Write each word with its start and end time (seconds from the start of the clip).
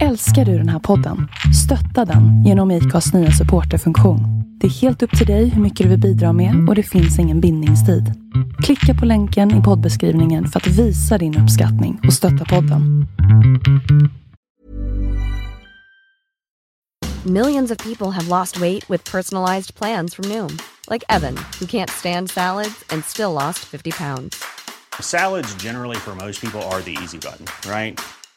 Älskar 0.00 0.44
du 0.44 0.58
den 0.58 0.68
här 0.68 0.78
podden? 0.78 1.28
Stötta 1.64 2.12
den 2.12 2.44
genom 2.44 2.70
IKAs 2.70 3.12
nya 3.12 3.30
supporterfunktion. 3.30 4.20
Det 4.60 4.66
är 4.66 4.70
helt 4.70 5.02
upp 5.02 5.18
till 5.18 5.26
dig 5.26 5.48
hur 5.48 5.62
mycket 5.62 5.84
du 5.84 5.90
vill 5.90 6.00
bidra 6.00 6.32
med 6.32 6.68
och 6.68 6.74
det 6.74 6.82
finns 6.82 7.18
ingen 7.18 7.40
bindningstid. 7.40 8.12
Klicka 8.62 8.94
på 9.00 9.06
länken 9.06 9.60
i 9.60 9.62
poddbeskrivningen 9.62 10.48
för 10.48 10.60
att 10.60 10.66
visa 10.66 11.18
din 11.18 11.38
uppskattning 11.38 12.00
och 12.06 12.12
stötta 12.12 12.44
podden. 12.44 13.06
Millions 17.24 17.70
of 17.70 17.78
people 17.78 18.10
have 18.10 18.28
lost 18.28 18.60
weight 18.60 18.90
with 18.90 19.12
personalized 19.12 19.74
plans 19.74 20.14
from 20.14 20.28
Noom, 20.28 20.58
like 20.90 21.04
Evan, 21.08 21.36
who 21.60 21.66
can't 21.66 21.90
stand 21.90 22.30
salads 22.30 22.84
and 22.92 23.04
still 23.04 23.32
lost 23.32 23.58
50 23.58 23.90
pounds. 23.92 24.36
Salads, 25.00 25.54
generally, 25.62 25.96
for 25.96 26.14
most 26.14 26.40
people, 26.40 26.60
are 26.62 26.82
the 26.82 26.96
easy 27.02 27.18
button, 27.18 27.46
right? 27.70 28.00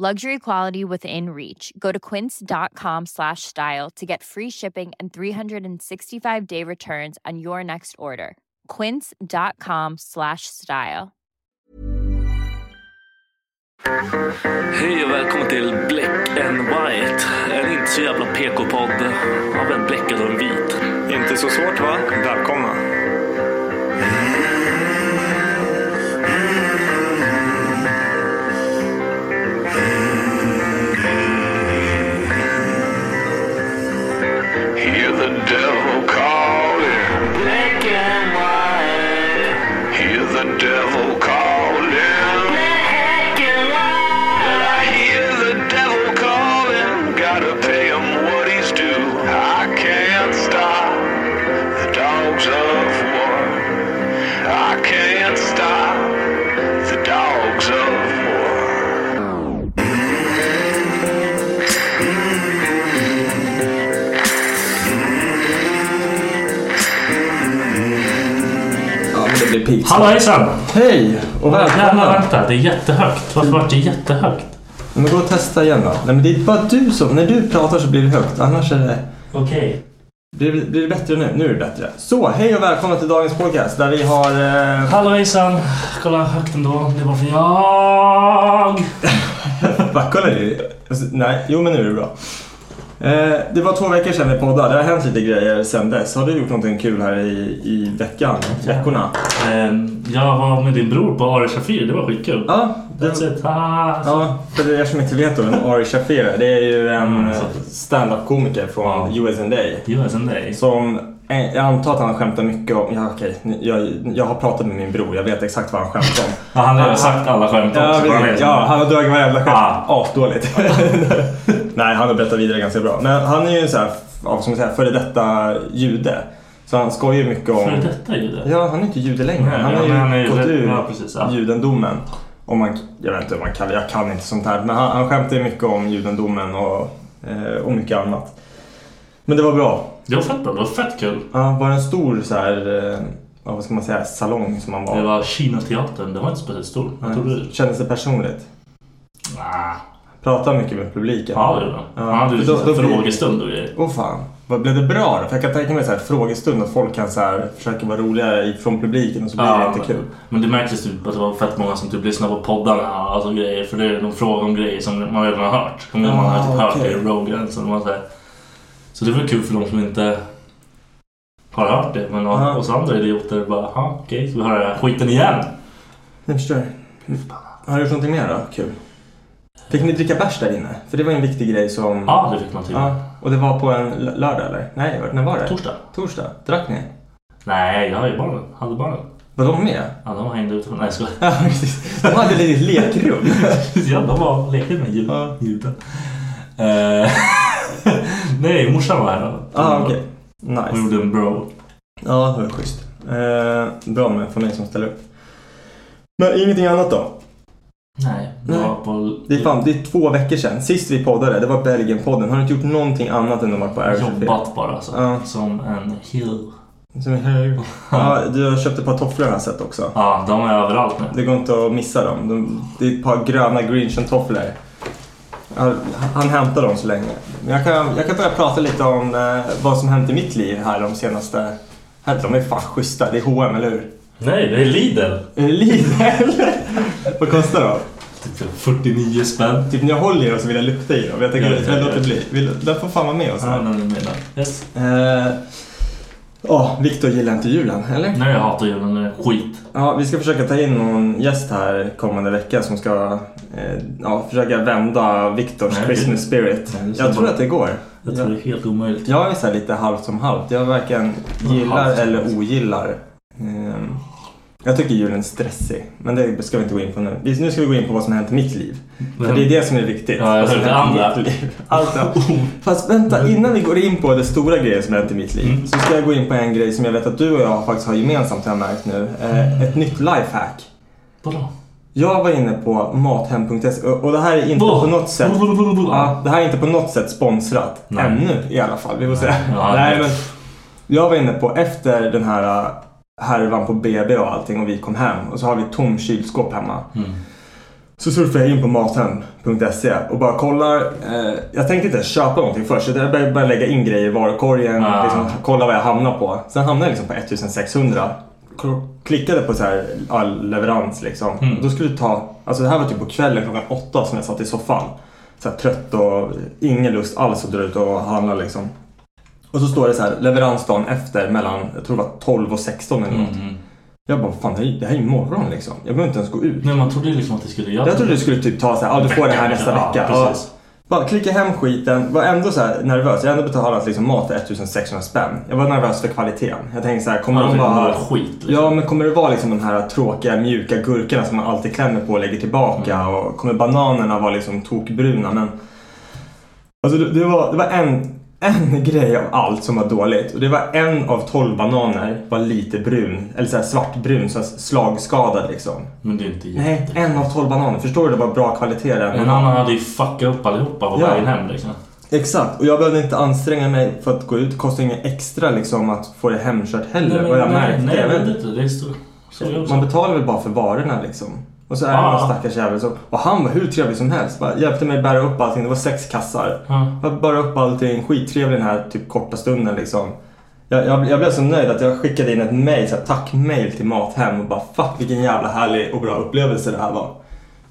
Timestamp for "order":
7.98-8.36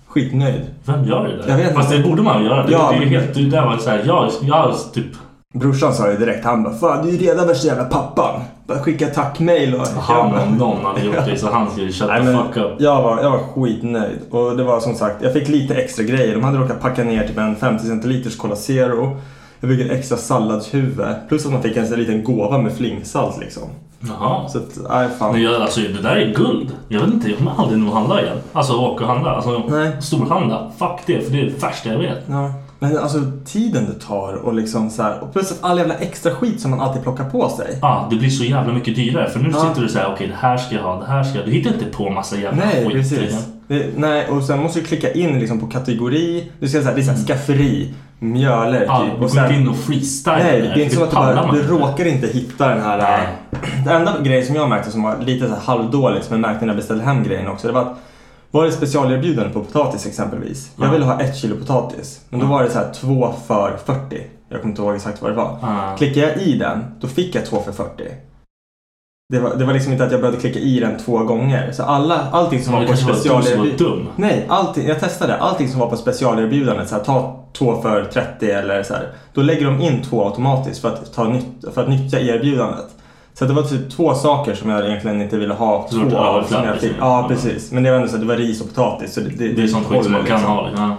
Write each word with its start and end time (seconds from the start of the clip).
Skitnöjd. 0.07 0.61
Vem 0.85 1.03
gör 1.05 1.23
det 1.27 1.37
där? 1.37 1.49
Jag 1.49 1.57
vet 1.57 1.75
Fast 1.75 1.91
inte. 1.93 2.03
det 2.03 2.09
borde 2.09 2.21
man 2.21 2.45
göra. 2.45 2.63
Det, 2.65 2.71
Ja, 2.71 2.91
det 2.91 3.05
är 3.05 3.09
helt... 3.09 3.33
Det 3.33 3.49
där 3.49 3.65
var 3.65 3.77
så 3.77 3.89
här, 3.89 4.03
jag, 4.05 4.29
jag 4.41 4.73
typ... 4.93 5.05
Brorsan 5.53 5.93
sa 5.93 6.11
ju 6.11 6.17
direkt, 6.17 6.45
han 6.45 6.63
bara 6.63 6.73
Fan 6.73 7.05
du 7.05 7.09
är 7.09 7.13
ju 7.13 7.27
redan 7.27 7.47
värsta 7.47 7.67
jävla 7.67 7.83
pappan. 7.83 8.41
Bara 8.67 8.79
skicka 8.79 9.07
tack-mail 9.07 9.75
och... 9.75 9.87
Han 9.87 10.33
om 10.41 10.57
någon 10.57 10.85
hade 10.85 11.01
gjort 11.05 11.25
det 11.25 11.37
så 11.37 11.51
han 11.51 11.71
skulle 11.71 11.91
shut 11.91 12.07
Nej, 12.07 12.21
the 12.25 12.31
fuck 12.31 12.57
up. 12.57 12.71
jag, 12.81 13.01
var, 13.01 13.21
jag 13.21 13.29
var 13.31 13.39
skitnöjd. 13.39 14.19
Och 14.31 14.57
det 14.57 14.63
var 14.63 14.79
som 14.79 14.95
sagt, 14.95 15.15
jag 15.23 15.33
fick 15.33 15.47
lite 15.47 15.75
extra 15.75 16.03
grejer. 16.03 16.33
De 16.33 16.43
hade 16.43 16.57
råkat 16.57 16.81
packa 16.81 17.03
ner 17.03 17.27
typ 17.27 17.37
en 17.37 17.55
50 17.55 17.85
centiliters 17.85 18.37
Cola 18.37 18.55
Zero. 18.55 19.17
Jag 19.59 19.69
fick 19.69 19.79
ett 19.81 19.91
extra 19.91 20.17
salladshuvud. 20.17 21.05
Plus 21.29 21.45
att 21.45 21.51
man 21.51 21.61
fick 21.61 21.77
en 21.77 21.85
liten 21.89 22.23
gåva 22.23 22.57
med 22.57 22.73
flingsalt 22.73 23.39
liksom. 23.39 23.63
Jaha. 23.99 24.47
Så 24.49 24.57
att, 24.57 24.77
nej 24.89 25.09
fan. 25.19 25.31
Men 25.31 25.41
jag, 25.41 25.61
alltså, 25.61 25.81
det 25.81 26.01
där 26.01 26.15
är 26.15 26.33
guld. 26.33 26.71
Jag 26.87 26.99
vet 26.99 27.13
inte, 27.13 27.29
jag 27.29 27.37
kommer 27.37 27.51
aldrig 27.57 27.79
nog 27.79 27.93
handla 27.93 28.21
igen. 28.21 28.37
Alltså 28.53 28.73
åka 28.73 29.03
och 29.03 29.09
handla. 29.09 29.31
Alltså 29.31 29.63
Nej. 29.69 29.91
storhandla. 30.01 30.71
Fuck 30.79 30.99
det, 31.05 31.21
för 31.21 31.31
det 31.31 31.41
är 31.41 31.45
det 31.45 31.63
värsta 31.63 31.89
jag 31.89 31.99
vet. 31.99 32.23
Ja. 32.27 32.53
Men 32.79 32.97
alltså 32.97 33.17
tiden 33.45 33.85
det 33.85 34.05
tar 34.05 34.33
och 34.33 34.53
liksom 34.53 34.89
så 34.89 35.03
här, 35.03 35.19
Och 35.19 35.33
plus 35.33 35.53
all 35.61 35.77
jävla 35.77 35.93
extra 35.95 36.31
skit 36.31 36.61
som 36.61 36.71
man 36.71 36.81
alltid 36.81 37.03
plockar 37.03 37.29
på 37.29 37.49
sig. 37.49 37.77
Ja, 37.81 38.07
det 38.09 38.15
blir 38.15 38.29
så 38.29 38.43
jävla 38.43 38.73
mycket 38.73 38.95
dyrare. 38.95 39.29
För 39.29 39.39
nu 39.39 39.49
Ja. 39.53 39.59
sitter 39.69 39.81
du 39.81 39.89
såhär, 39.89 40.07
okej 40.13 40.27
det 40.27 40.35
här 40.39 40.57
ska 40.57 40.75
jag 40.75 40.83
ha, 40.83 40.99
det 40.99 41.05
här 41.05 41.23
ska 41.23 41.37
jag... 41.37 41.47
Du 41.47 41.51
hittar 41.51 41.73
inte 41.73 41.85
på 41.85 42.09
massa 42.09 42.37
jävla 42.37 42.65
Nej, 42.65 42.83
skit. 42.85 42.93
precis. 42.93 43.19
liksom. 43.19 43.39
Det, 43.67 43.85
nej, 43.97 44.27
och 44.29 44.43
sen 44.43 44.59
måste 44.63 44.79
du 44.79 44.85
klicka 44.85 45.11
in 45.13 45.39
liksom 45.39 45.59
på 45.59 45.67
kategori. 45.67 46.51
Du 46.59 46.67
ska 46.67 46.81
säga 46.81 46.93
det 46.95 47.01
är 47.01 47.03
så 47.03 47.11
här, 47.11 47.17
skafferi, 47.17 47.93
mjöler 48.19 48.85
Ja, 48.87 48.99
typ. 49.05 49.19
du 49.19 49.25
Och 49.25 49.31
sen- 49.31 49.55
in 49.55 49.67
och 49.67 49.75
freestyle. 49.77 50.37
Nej, 50.43 50.61
det 50.61 50.67
är 50.81 50.83
inte 50.83 50.95
så 50.95 51.03
att 51.03 51.09
du, 51.09 51.15
bara, 51.15 51.51
du 51.51 51.61
råkar 51.63 52.05
inte 52.05 52.27
hitta 52.27 52.67
den 52.69 52.81
här... 52.81 52.97
Nej. 52.97 53.27
Det 53.85 53.91
enda 53.93 54.13
grejen 54.23 54.45
som 54.45 54.55
jag 54.55 54.69
märkte 54.69 54.91
som 54.91 55.03
var 55.03 55.17
lite 55.21 55.47
så 55.47 55.53
här 55.53 55.61
halvdåligt 55.61 56.25
som 56.25 56.33
jag 56.33 56.41
märkte 56.41 56.65
när 56.65 56.73
jag 56.73 56.77
beställde 56.77 57.03
hem 57.03 57.23
grejen 57.23 57.47
också. 57.47 57.67
Det 57.67 57.73
var 57.73 57.81
att 57.81 57.97
var 58.51 58.65
det 58.65 58.71
specialerbjudande 58.71 59.53
på 59.53 59.63
potatis 59.63 60.05
exempelvis. 60.05 60.71
Jag 60.77 60.87
Ja. 60.87 60.91
ville 60.91 61.05
ha 61.05 61.19
ett 61.21 61.35
kilo 61.37 61.55
potatis. 61.57 62.21
Men 62.29 62.39
då 62.39 62.45
var 62.45 62.63
det 62.63 62.69
så 62.69 62.77
här 62.77 62.93
två 62.93 63.33
för 63.47 63.77
40. 63.85 64.21
Jag 64.49 64.61
kommer 64.61 64.71
inte 64.71 64.81
ihåg 64.81 64.95
exakt 64.95 65.21
vad 65.21 65.31
det 65.31 65.35
var. 65.35 65.57
Ja. 65.61 65.95
Klickade 65.97 66.27
jag 66.27 66.37
i 66.41 66.57
den, 66.57 66.85
då 67.01 67.07
fick 67.07 67.35
jag 67.35 67.45
två 67.45 67.59
för 67.61 67.71
40. 67.71 68.03
Det 69.33 69.39
var, 69.39 69.55
det 69.55 69.65
var 69.65 69.73
liksom 69.73 69.91
inte 69.91 70.05
att 70.05 70.11
jag 70.11 70.21
behövde 70.21 70.41
klicka 70.41 70.59
i 70.59 70.79
den 70.79 70.97
två 70.97 71.17
gånger. 71.23 71.71
Så 71.71 71.83
alla, 71.83 72.27
allting 72.31 72.63
som 72.63 72.71
Men 72.73 72.81
var 72.81 72.87
på 72.87 72.93
kanske 72.93 73.07
var 73.07 73.13
du 73.15 73.21
som 73.21 73.35
var 73.35 73.41
specialerbjudande... 73.41 73.83
dum. 74.03 74.07
Nej, 74.15 74.45
allting, 74.49 74.87
jag 74.87 74.99
testade. 74.99 75.37
Allting 75.37 75.67
som 75.69 75.79
var 75.79 75.87
på 75.89 75.97
specialerbjudandet, 75.97 76.89
så 76.89 76.95
här, 76.95 77.03
ta 77.03 77.43
två 77.57 77.81
för 77.81 78.05
30 78.05 78.51
eller 78.51 78.83
så 78.83 78.93
här. 78.93 79.07
Då 79.33 79.41
lägger 79.41 79.65
de 79.65 79.81
in 79.81 80.01
två 80.03 80.25
automatiskt 80.25 80.81
för 80.81 80.87
att, 80.93 81.13
ta 81.13 81.35
för 81.73 81.81
att 81.83 81.89
nyttja 81.89 82.19
erbjudandet. 82.19 82.85
Så 83.39 83.45
det 83.45 83.53
var 83.53 83.63
typ 83.63 83.91
två 83.91 84.13
saker 84.13 84.55
som 84.55 84.69
jag 84.69 84.85
egentligen 84.85 85.21
inte 85.21 85.37
ville 85.37 85.53
ha 85.53 85.87
det 85.91 86.09
två 86.09 86.17
av. 86.17 86.43
Som 86.43 86.63
jag 86.63 86.73
fick. 86.73 86.83
liksom. 86.83 87.07
Ja, 87.07 87.25
precis. 87.27 87.71
Men 87.71 87.83
det 87.83 87.89
var 87.89 87.95
ändå 87.97 88.07
så 88.09 88.15
att 88.15 88.21
det 88.21 88.27
var 88.27 88.35
ris 88.35 88.61
och 88.61 88.67
potatis. 88.67 89.13
Så 89.13 89.19
det, 89.21 89.29
det, 89.29 89.47
Det 89.53 89.63
är 89.63 89.67
sånt 89.67 89.87
skit 89.87 90.03
som 90.03 90.11
man 90.13 90.23
kan 90.23 90.35
liksom. 90.37 90.51
ha. 90.53 90.69
Ja. 90.75 90.95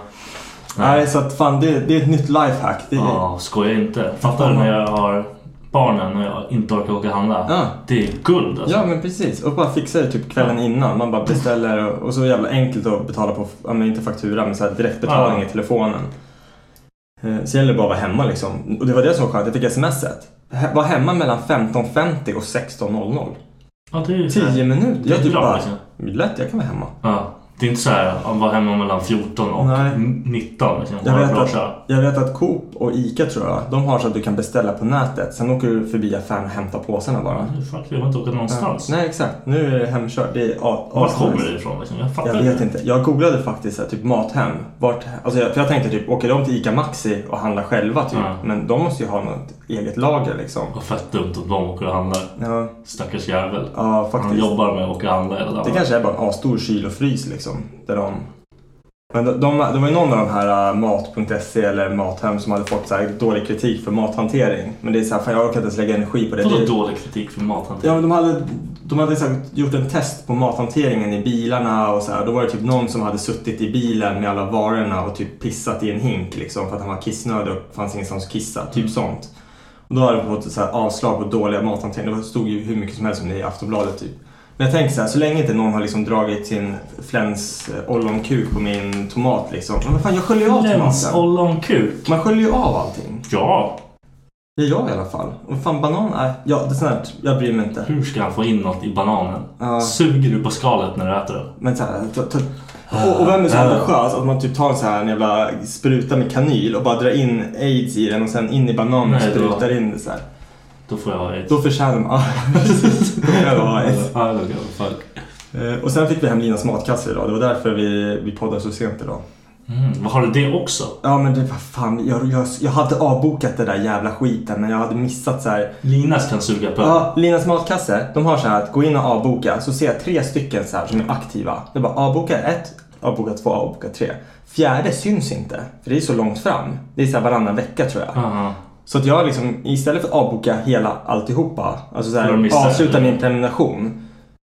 Nej, 0.77 1.07
så 1.07 1.19
att 1.19 1.37
fan 1.37 1.59
det, 1.61 1.79
det 1.79 1.95
är 1.97 2.01
ett 2.01 2.09
nytt 2.09 2.29
lifehack. 2.29 2.81
Det, 2.89 2.95
Ja, 2.95 3.37
skoja 3.39 3.73
inte. 3.73 4.11
Fattar 4.19 4.49
du 4.49 4.55
när 4.55 4.79
jag 4.79 4.87
har 4.87 5.25
barnen 5.71 6.17
och 6.17 6.23
jag 6.23 6.43
inte 6.49 6.73
orkar 6.73 6.93
åka 6.93 7.07
och 7.09 7.13
handla? 7.15 7.45
Ja. 7.49 7.61
Det 7.87 8.03
är 8.03 8.09
guld 8.23 8.59
alltså. 8.59 8.75
Ja 8.77 8.85
men 8.85 9.01
precis. 9.01 9.43
Och 9.43 9.51
bara 9.53 9.69
fixa 9.69 10.01
det 10.01 10.11
typ 10.11 10.31
kvällen 10.31 10.59
innan. 10.59 10.97
Man 10.97 11.11
bara 11.11 11.23
beställer 11.25 11.87
och, 11.87 12.01
och 12.07 12.13
så 12.13 12.25
jävla 12.25 12.49
enkelt 12.49 12.85
att 12.87 13.07
betala 13.07 13.31
på, 13.31 13.47
ja 13.63 13.73
men 13.73 13.87
inte 13.87 14.01
faktura 14.01 14.45
men 14.45 14.55
så 14.55 14.63
här 14.63 14.71
direktbetalning 14.71 15.39
Ja. 15.41 15.45
i 15.45 15.49
telefonen. 15.49 15.99
Eh, 17.23 17.35
Så 17.45 17.57
gäller 17.57 17.73
det 17.73 17.77
bara 17.77 17.83
att 17.93 18.01
vara 18.01 18.09
hemma 18.09 18.25
liksom. 18.25 18.77
Och 18.79 18.87
det 18.87 18.93
var 18.93 19.01
det 19.01 19.13
som 19.13 19.25
var 19.25 19.31
skönt, 19.33 19.45
jag 19.55 19.61
fick 19.63 19.71
smset. 19.71 20.27
Var 20.73 20.83
hemma 20.83 21.13
mellan 21.13 21.37
15.50 21.47 22.33
och 22.33 22.41
16.00. 22.43 23.35
Ja, 23.91 24.03
det 24.07 24.13
är 24.13 24.17
ju 24.17 24.29
så 24.29 24.39
här- 24.39 24.53
10 24.53 24.63
minuter. 24.63 25.09
Jag 25.09 25.23
typ 25.23 25.33
bara, 25.33 25.55
liksom. 25.55 25.73
lätt 25.97 26.39
jag 26.39 26.49
kan 26.49 26.59
vara 26.59 26.67
hemma. 26.69 26.85
Ja. 27.01 27.35
Det 27.59 27.65
är 27.65 27.69
inte 27.69 27.81
så 27.81 27.89
här 27.89 28.13
att 28.25 28.37
vara 28.37 28.51
hemma 28.51 28.77
mellan 28.77 29.01
14 29.01 29.49
och 29.53 29.65
Nej. 29.65 29.91
19. 30.25 30.79
Liksom. 30.79 30.97
Jag 31.05 31.17
vet, 31.17 31.31
att, 31.31 31.55
jag 31.87 32.01
vet 32.01 32.17
att 32.17 32.33
Coop 32.33 32.63
och 32.75 32.91
ICA 32.93 33.25
tror 33.25 33.45
jag, 33.47 33.61
de 33.71 33.83
har 33.85 33.99
så 33.99 34.07
att 34.07 34.13
du 34.13 34.21
kan 34.21 34.35
beställa 34.35 34.73
på 34.73 34.85
nätet. 34.85 35.33
Sen 35.33 35.49
åker 35.49 35.67
du 35.67 35.87
förbi 35.87 36.15
affären 36.15 36.43
och 36.43 36.49
hämtar 36.49 36.79
påsarna 36.79 37.23
bara. 37.23 37.45
Fuck, 37.71 37.85
jag 37.89 37.97
vill 37.97 38.05
inte 38.07 38.17
åka 38.17 38.31
någonstans. 38.31 38.89
Nej 38.89 39.05
exakt, 39.05 39.35
nu 39.43 39.75
är 39.75 39.79
det 39.79 39.87
hemkört. 39.87 40.33
Det 40.33 40.41
är 40.43 40.51
a- 40.61 40.89
Var 40.93 41.07
kommer 41.09 41.45
det 41.51 41.55
ifrån? 41.55 41.79
Liksom? 41.79 41.97
Jag 41.99 42.15
fattar 42.15 42.33
Jag 42.35 42.43
vet 42.43 42.61
inte. 42.61 42.79
Jag 42.83 43.03
googlade 43.03 43.43
faktiskt 43.43 43.79
här, 43.79 43.85
typ 43.85 44.03
Mathem. 44.03 44.51
Vart, 44.77 45.05
alltså 45.23 45.39
jag, 45.39 45.51
för 45.53 45.59
jag 45.61 45.67
tänkte 45.69 45.89
typ, 45.89 46.09
åker 46.09 46.29
de 46.29 46.45
till 46.45 46.55
ICA 46.57 46.71
Maxi 46.71 47.23
och 47.29 47.37
handlar 47.37 47.63
själva 47.63 48.03
typ? 48.09 48.19
Ja. 48.23 48.35
Men 48.43 48.67
de 48.67 48.83
måste 48.83 49.03
ju 49.03 49.09
ha 49.09 49.23
något 49.23 49.53
eget 49.67 49.97
lager 49.97 50.35
liksom. 50.37 50.63
Och 50.75 50.83
fett 50.83 51.11
dumt 51.11 51.29
att 51.31 51.49
de 51.49 51.69
åker 51.69 51.85
och 51.87 51.93
handlar. 51.93 52.21
Ja, 52.41 52.67
Stackars 52.85 53.27
jävel. 53.27 53.67
ja 53.75 53.81
Han 53.81 54.11
faktiskt. 54.11 54.43
jobbar 54.43 54.75
med 54.75 54.83
att 54.83 54.95
åka 54.95 55.09
och 55.09 55.15
handla 55.15 55.37
hela 55.37 55.51
dagen. 55.51 55.63
Det 55.65 55.71
kanske 55.71 55.95
är 55.95 56.03
bara 56.03 56.13
en 56.17 56.29
asstor 56.29 56.57
kyl 56.57 56.85
och 56.85 56.91
frys 56.91 57.27
liksom. 57.27 57.48
Där 57.85 57.95
de... 57.95 58.13
Men 59.13 59.25
de, 59.25 59.39
de, 59.39 59.57
det 59.57 59.79
var 59.79 59.87
ju 59.87 59.93
någon 59.93 60.13
av 60.13 60.17
de 60.17 60.29
här 60.29 60.69
äh, 60.69 60.75
Mat.se 60.75 61.61
eller 61.61 61.95
Mathem 61.95 62.39
som 62.39 62.51
hade 62.51 62.65
fått 62.65 62.87
så 62.87 62.95
här 62.95 63.09
dålig 63.19 63.47
kritik 63.47 63.83
för 63.83 63.91
mathantering. 63.91 64.73
Men 64.81 64.93
det 64.93 64.99
är 64.99 65.03
så 65.03 65.15
här, 65.15 65.21
fan 65.21 65.33
jag 65.33 65.41
orkar 65.41 65.47
inte 65.47 65.59
ens 65.59 65.77
lägga 65.77 65.95
energi 65.95 66.29
på 66.29 66.35
det. 66.35 66.43
Vadå 66.43 66.57
det 66.57 66.65
dålig 66.65 66.97
kritik 66.97 67.31
för 67.31 67.41
mathantering? 67.41 67.87
Ja, 67.87 67.93
men 67.93 68.01
de 68.01 68.11
hade, 68.11 68.43
de 68.83 68.99
hade 68.99 69.15
så 69.15 69.25
här, 69.25 69.41
gjort 69.53 69.73
en 69.73 69.89
test 69.89 70.27
på 70.27 70.33
mathanteringen 70.33 71.13
i 71.13 71.23
bilarna 71.23 71.91
och 71.93 72.03
så 72.03 72.11
här. 72.11 72.25
Då 72.25 72.31
var 72.31 72.43
det 72.43 72.49
typ 72.49 72.61
någon 72.61 72.87
som 72.89 73.01
hade 73.01 73.17
suttit 73.17 73.61
i 73.61 73.71
bilen 73.71 74.21
med 74.21 74.29
alla 74.29 74.45
varorna 74.45 75.05
och 75.05 75.15
typ 75.15 75.39
pissat 75.41 75.83
i 75.83 75.91
en 75.91 75.99
hink 75.99 76.37
liksom 76.37 76.69
för 76.69 76.75
att 76.75 76.81
han 76.81 76.89
var 76.95 77.01
kissnödig 77.01 77.53
och 77.53 77.75
fanns 77.75 77.93
ingenstans 77.95 78.25
att 78.25 78.31
kissa. 78.31 78.65
Typ 78.65 78.75
Mm. 78.77 78.89
sånt. 78.89 79.29
Och 79.87 79.95
då 79.95 80.01
hade 80.01 80.17
de 80.17 80.25
fått 80.35 80.51
så 80.51 80.61
här 80.61 80.69
avslag 80.69 81.23
på 81.23 81.29
dåliga 81.29 81.61
mathantering. 81.61 82.17
Det 82.17 82.23
stod 82.23 82.47
ju 82.47 82.59
hur 82.59 82.75
mycket 82.75 82.95
som 82.95 83.05
helst 83.05 83.21
om 83.21 83.29
det 83.29 83.35
i 83.37 83.43
Aftonbladet 83.43 83.99
typ. 83.99 84.11
Men 84.59 84.67
jag 84.67 84.75
tänker 84.75 84.95
så 84.95 85.01
här, 85.01 85.07
så 85.07 85.19
länge 85.19 85.41
inte 85.41 85.53
någon 85.53 85.73
har 85.73 85.79
liksom 85.81 86.05
dragit 86.05 86.47
sin 86.47 86.75
fläns 87.09 87.69
ollonkuk 87.87 88.51
på 88.53 88.59
min 88.59 89.07
tomat 89.07 89.47
liksom. 89.51 89.75
Men 89.91 89.99
fan, 89.99 90.15
jag 90.15 90.23
sköljer 90.23 90.45
ju 90.47 90.53
av 90.53 90.63
Läns 90.63 91.03
tomaten. 91.03 91.21
ollonkuk. 91.21 92.07
Man 92.09 92.19
sköljer 92.19 92.47
ju 92.47 92.51
av 92.53 92.75
allting. 92.75 93.21
Ja. 93.31 93.79
Det 94.57 94.63
gör 94.65 94.79
jag 94.79 94.89
i 94.89 94.93
alla 94.93 95.05
fall. 95.09 95.33
Och 95.47 95.63
fan 95.63 95.81
banan 95.81 96.13
är... 96.13 96.33
Ja, 96.43 96.57
det 96.57 96.69
är 96.69 96.73
sånt 96.75 96.91
här, 96.91 97.01
jag 97.21 97.37
bryr 97.37 97.53
mig 97.53 97.67
inte. 97.67 97.83
Hur 97.87 98.01
ska 98.03 98.21
han 98.23 98.33
få 98.33 98.43
in 98.43 98.57
något 98.57 98.83
i 98.83 98.93
bananen? 98.93 99.41
Ja. 99.59 99.81
Suger 99.81 100.29
du 100.29 100.43
på 100.43 100.49
skalet 100.49 100.97
när 100.97 101.05
du 101.07 101.15
äter 101.23 101.33
den? 101.33 101.45
Men 101.59 101.77
så 101.77 101.83
här, 101.83 102.01
ta, 102.15 102.21
ta, 102.21 102.39
och, 103.07 103.21
och 103.21 103.27
vem 103.27 103.45
är 103.45 103.49
så 103.49 103.57
ambitiös 103.57 104.13
att 104.13 104.25
man 104.25 104.39
typ 104.41 104.55
tar 104.55 104.69
en 104.69 104.75
så 104.77 104.85
här 104.85 105.01
en 105.01 105.07
jävla 105.07 105.49
spruta 105.65 106.17
med 106.17 106.31
kanyl 106.31 106.75
och 106.75 106.83
bara 106.83 106.99
drar 106.99 107.11
in 107.11 107.43
aids 107.59 107.97
i 107.97 108.09
den 108.09 108.23
och 108.23 108.29
sen 108.29 108.49
in 108.49 108.69
i 108.69 108.73
bananen 108.73 109.15
och 109.15 109.21
Nej, 109.21 109.31
då- 109.35 109.51
sprutar 109.51 109.77
in 109.77 109.91
det 109.91 109.99
så 109.99 110.09
här. 110.09 110.19
Då 110.89 110.97
får 110.97 111.11
jag 111.13 111.19
ha 111.19 111.31
aids. 111.31 111.49
Då 111.49 111.57
förtjänar 111.61 111.99
man... 111.99 112.21
Då 112.53 113.27
får 113.27 113.35
jag 113.45 113.59
ha 113.59 113.79
aids. 113.79 114.09
Ja, 114.13 114.33
då 114.33 114.39
kan 114.39 114.49
jag 114.49 114.87
fuck. 114.89 115.03
Eh, 115.53 115.83
Och 115.83 115.91
sen 115.91 116.07
fick 116.07 116.23
vi 116.23 116.27
hem 116.27 116.39
Linas 116.39 116.65
matkasse 116.65 117.11
idag. 117.11 117.27
Det 117.27 117.33
var 117.33 117.39
därför 117.39 117.69
vi, 117.73 118.19
vi 118.23 118.31
poddade 118.31 118.61
så 118.61 118.71
sent 118.71 119.01
idag. 119.03 119.21
Mm. 119.67 120.03
Vad 120.03 120.11
har 120.11 120.21
du 120.21 120.31
det 120.31 120.53
också? 120.61 120.83
Ja 121.01 121.17
men 121.17 121.33
det 121.33 121.41
var 121.41 121.57
fan, 121.57 122.07
jag, 122.07 122.25
jag, 122.25 122.45
jag 122.61 122.71
hade 122.71 122.95
avbokat 122.99 123.57
det 123.57 123.65
där 123.65 123.75
jävla 123.75 124.11
skiten 124.11 124.61
men 124.61 124.69
jag 124.69 124.77
hade 124.77 124.95
missat 124.95 125.43
så 125.43 125.49
här. 125.49 125.71
Linas 125.81 126.29
kan 126.29 126.41
suga 126.41 126.71
på. 126.71 126.81
Ja, 126.81 127.13
Linas 127.17 127.45
matkasse, 127.45 128.07
de 128.13 128.25
har 128.25 128.37
så 128.37 128.47
här 128.47 128.61
att 128.63 128.71
gå 128.71 128.83
in 128.83 128.95
och 128.95 129.03
avboka 129.03 129.61
så 129.61 129.73
ser 129.73 129.85
jag 129.85 129.99
tre 129.99 130.23
stycken 130.23 130.63
så 130.67 130.77
här 130.77 130.87
som 130.87 130.99
är 130.99 131.11
aktiva. 131.11 131.61
Det 131.73 131.79
bara 131.79 131.93
avboka 131.93 132.37
ett, 132.39 132.73
avboka 133.01 133.33
två, 133.33 133.49
avboka 133.49 133.89
tre. 133.89 134.11
Fjärde 134.47 134.91
syns 134.91 135.31
inte, 135.31 135.61
för 135.83 135.89
det 135.89 135.97
är 135.97 136.01
så 136.01 136.13
långt 136.13 136.39
fram. 136.39 136.77
Det 136.95 137.03
är 137.03 137.07
så 137.07 137.17
här 137.17 137.23
varannan 137.23 137.55
vecka 137.55 137.85
tror 137.89 138.03
jag. 138.07 138.17
Aha. 138.23 138.53
Så 138.91 138.97
att 138.97 139.05
jag 139.05 139.25
liksom, 139.25 139.57
istället 139.63 140.01
för 140.01 140.07
att 140.09 140.13
avboka 140.15 140.55
hela 140.65 140.91
alltihopa, 141.05 141.79
alltså 141.95 142.11
så 142.11 142.17
Har 142.17 142.25
du 142.25 142.31
här, 142.31 142.37
missat 142.37 142.65
avsluta 142.65 142.99
min 142.99 143.17
prenumeration. 143.19 144.05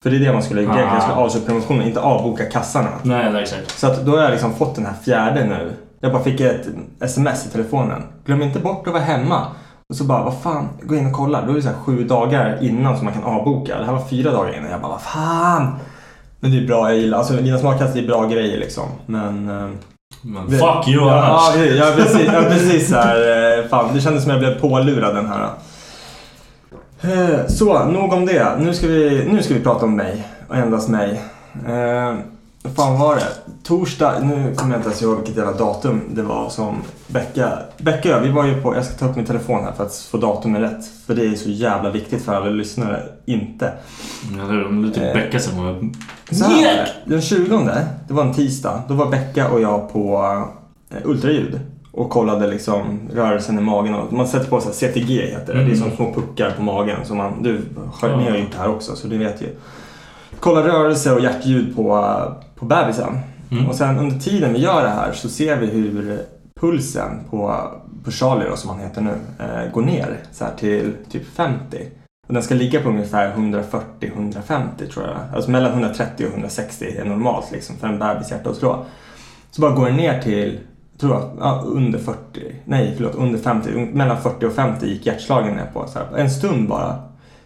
För 0.03 0.11
det 0.11 0.17
är 0.17 0.21
det 0.21 0.33
man 0.33 0.43
skulle 0.43 0.63
göra, 0.63 0.81
jag 0.81 1.03
skulle 1.03 1.17
Ah. 1.19 1.25
avsluta 1.25 1.47
prenumerationen, 1.47 1.87
inte 1.87 2.01
avboka 2.01 2.45
kassarna. 2.45 2.89
Nej, 3.03 3.33
nej, 3.33 3.43
exakt. 3.43 3.79
Så 3.79 3.87
att 3.87 4.07
då 4.07 4.13
har 4.17 4.23
jag 4.23 4.31
liksom 4.31 4.55
fått 4.55 4.75
den 4.75 4.87
här 4.87 4.95
fjärde 5.05 5.45
nu. 5.45 5.73
Jag 6.01 6.13
bara 6.13 6.23
fick 6.23 6.41
ett 6.41 6.67
sms 7.01 7.47
i 7.47 7.51
telefonen. 7.51 8.03
Glöm 8.27 8.43
inte 8.43 8.59
bort 8.59 8.87
att 8.87 8.93
vara 8.93 9.03
hemma. 9.03 9.47
Och 9.89 9.97
så 9.97 10.05
bara, 10.05 10.23
vad 10.25 10.35
fan, 10.43 10.69
gå 10.83 10.95
in 10.95 11.07
och 11.07 11.13
kolla. 11.13 11.43
Då 11.43 11.51
är 11.53 11.57
det 11.57 11.63
så 11.63 11.69
här 11.69 11.77
sju 11.77 12.05
dagar 12.05 12.59
innan 12.63 12.97
som 12.97 13.05
man 13.05 13.15
kan 13.15 13.25
avboka. 13.25 13.79
Det 13.79 13.85
här 13.85 13.93
var 13.93 14.05
fyra 14.11 14.33
dagar 14.33 14.57
innan. 14.59 14.71
Jag 14.71 14.81
bara, 14.81 14.93
vad 14.93 15.03
fan. 15.03 15.75
Men 16.41 16.51
det 16.51 16.59
är 16.59 16.67
bra, 16.67 16.89
jag 16.91 16.99
gillar, 16.99 17.19
alltså 17.19 17.35
Linas 17.35 17.63
matkasse 17.63 17.99
är 17.99 18.07
bra 18.07 18.27
grejer 18.27 18.59
liksom. 18.59 18.85
Men... 19.07 19.49
eh, 19.49 19.69
Men 20.23 20.49
fuck 20.51 20.89
you 20.89 21.07
ja, 21.09 21.25
annars. 21.25 21.57
ja, 21.57 21.65
ja, 21.65 21.93
precis, 21.97 22.27
ja, 22.33 22.41
precis 22.49 22.89
så 22.89 22.95
här, 22.97 23.17
eh, 23.44 23.44
fan, 23.69 23.95
det 23.95 24.01
kändes 24.01 24.23
som 24.23 24.31
jag 24.31 24.41
blev 24.41 24.61
pålurad 24.61 25.15
den 25.15 25.27
här. 25.27 25.49
Eh, 27.01 27.47
Så, 27.49 27.85
nog 27.85 28.13
om 28.13 28.27
det. 28.27 28.57
Nu 28.59 28.75
ska 28.75 28.87
vi, 28.87 29.29
nu 29.33 29.43
ska 29.43 29.55
vi 29.55 29.61
prata 29.61 29.85
om 29.87 29.97
mig 29.97 30.29
och 30.49 30.57
endast 30.57 30.89
mig. 30.89 31.23
Eh, 31.67 32.15
fan 32.77 32.99
var 32.99 33.17
det? 33.17 33.27
Torsdag, 33.63 34.15
nu 34.23 34.55
kommer 34.55 34.71
jag 34.73 34.79
inte 34.79 34.89
ens 34.89 35.03
ihåg 35.03 35.17
vilket 35.17 35.37
jävla 35.37 35.53
datum 35.53 36.01
det 36.11 36.23
var 36.23 36.49
som 36.49 36.75
Becka, 37.07 37.59
Becka 37.79 38.21
vi 38.21 38.29
var 38.31 38.45
ju 38.45 38.63
på, 38.63 38.75
jag 38.75 38.85
ska 38.85 38.95
ta 38.95 39.09
upp 39.09 39.17
min 39.17 39.25
telefon 39.25 39.65
här 39.65 39.73
för 39.73 39.85
att 39.87 39.95
få 39.95 40.17
datumen 40.17 40.61
rätt. 40.63 40.85
För 41.07 41.15
det 41.15 41.27
är 41.27 41.35
så 41.35 41.51
jävla 41.51 41.91
viktigt 41.91 42.25
för 42.25 42.35
alla 42.35 42.47
lyssnare, 42.47 43.03
inte. 43.27 43.73
Eller? 44.45 44.67
Om 44.67 44.83
du 44.83 44.91
typ 44.91 45.03
Eh. 45.03 45.13
bäckar 45.13 45.39
sig 45.39 45.55
med... 45.61 45.97
Så 46.31 46.45
här, 46.45 46.51
var 46.57 46.63
det. 46.63 46.89
den 47.05 47.23
20, 47.23 47.69
det 48.09 48.15
var 48.15 48.23
en 48.23 48.35
tisdag, 48.35 48.83
då 48.89 48.95
var 48.95 49.11
Becka 49.11 49.49
och 49.49 49.61
jag 49.61 49.93
på 49.93 50.25
eh, 50.91 50.97
ultraljud 51.05 51.61
och 51.97 52.11
kollade 52.11 52.47
liksom 52.47 53.01
rörelsen 53.13 53.59
i 53.59 53.61
magen. 53.61 53.95
Och 53.95 54.13
man 54.13 54.29
sätter 54.29 54.51
på 54.51 54.61
sig 54.61 54.73
CTG 54.73 55.27
heter 55.27 55.55
det. 55.55 55.65
Det 55.65 55.71
är 55.71 55.77
som 55.77 55.91
små 55.91 56.13
puckar 56.13 56.51
på 56.51 56.63
magen. 56.63 57.05
Som 57.05 57.17
man, 57.17 57.43
du 57.43 57.61
har, 57.93 58.17
ni 58.17 58.31
har 58.31 58.37
gjort 58.37 58.53
det 58.53 58.59
här 58.59 58.69
också 58.69 58.97
så 58.97 59.09
du 59.09 59.19
vet 59.19 59.43
ju. 59.43 59.47
Kolla 60.41 60.69
rörelse 60.69 61.13
och 61.13 61.21
hjärtljud 61.21 61.77
på, 61.77 62.17
på 62.55 62.65
bebisen. 62.65 63.19
Mm. 63.51 63.67
Och 63.69 63.75
sen 63.75 63.99
under 63.99 64.19
tiden 64.19 64.53
vi 64.53 64.59
gör 64.59 64.83
det 64.83 64.89
här 64.89 65.13
så 65.13 65.29
ser 65.29 65.57
vi 65.57 65.67
hur 65.67 66.21
pulsen 66.61 67.21
på, 67.31 67.71
på 68.05 68.11
Charlie 68.11 68.49
då, 68.51 68.57
som 68.57 68.71
han 68.71 68.79
heter 68.79 69.01
nu 69.01 69.15
eh, 69.39 69.73
går 69.73 69.83
ner 69.83 70.19
så 70.33 70.45
till 70.59 70.93
typ 71.11 71.27
50. 71.37 71.79
Och 72.27 72.35
den 72.35 72.43
ska 72.43 72.55
ligga 72.55 72.81
på 72.81 72.89
ungefär 72.89 73.35
140-150 73.37 74.93
tror 74.93 75.07
jag. 75.07 75.17
Alltså 75.35 75.51
mellan 75.51 75.73
130 75.73 76.27
och 76.27 76.33
160 76.33 76.85
är 76.99 77.05
normalt 77.05 77.53
liksom 77.53 77.77
för 77.77 77.87
en 77.87 77.99
bebis 77.99 78.31
hjärta 78.31 78.51
att 78.51 78.57
slå. 78.57 78.85
Så 79.51 79.61
bara 79.61 79.75
går 79.75 79.87
den 79.87 79.97
ner 79.97 80.23
till, 80.23 80.59
tror 81.01 81.13
jag, 81.15 81.31
ja, 81.41 81.63
under 81.67 81.99
40. 81.99 82.17
Nej, 82.65 82.93
förlåt, 82.97 83.15
under 83.15 83.39
50. 83.39 83.71
Mellan 83.93 84.21
40 84.23 84.47
och 84.47 84.53
50 84.53 84.87
gick 84.87 85.07
hjärtslagen 85.07 85.55
ner 85.57 85.71
på. 85.73 85.87
Så 85.87 85.99
här, 85.99 86.07
en 86.19 86.31
stund 86.31 86.69
bara. 86.69 86.97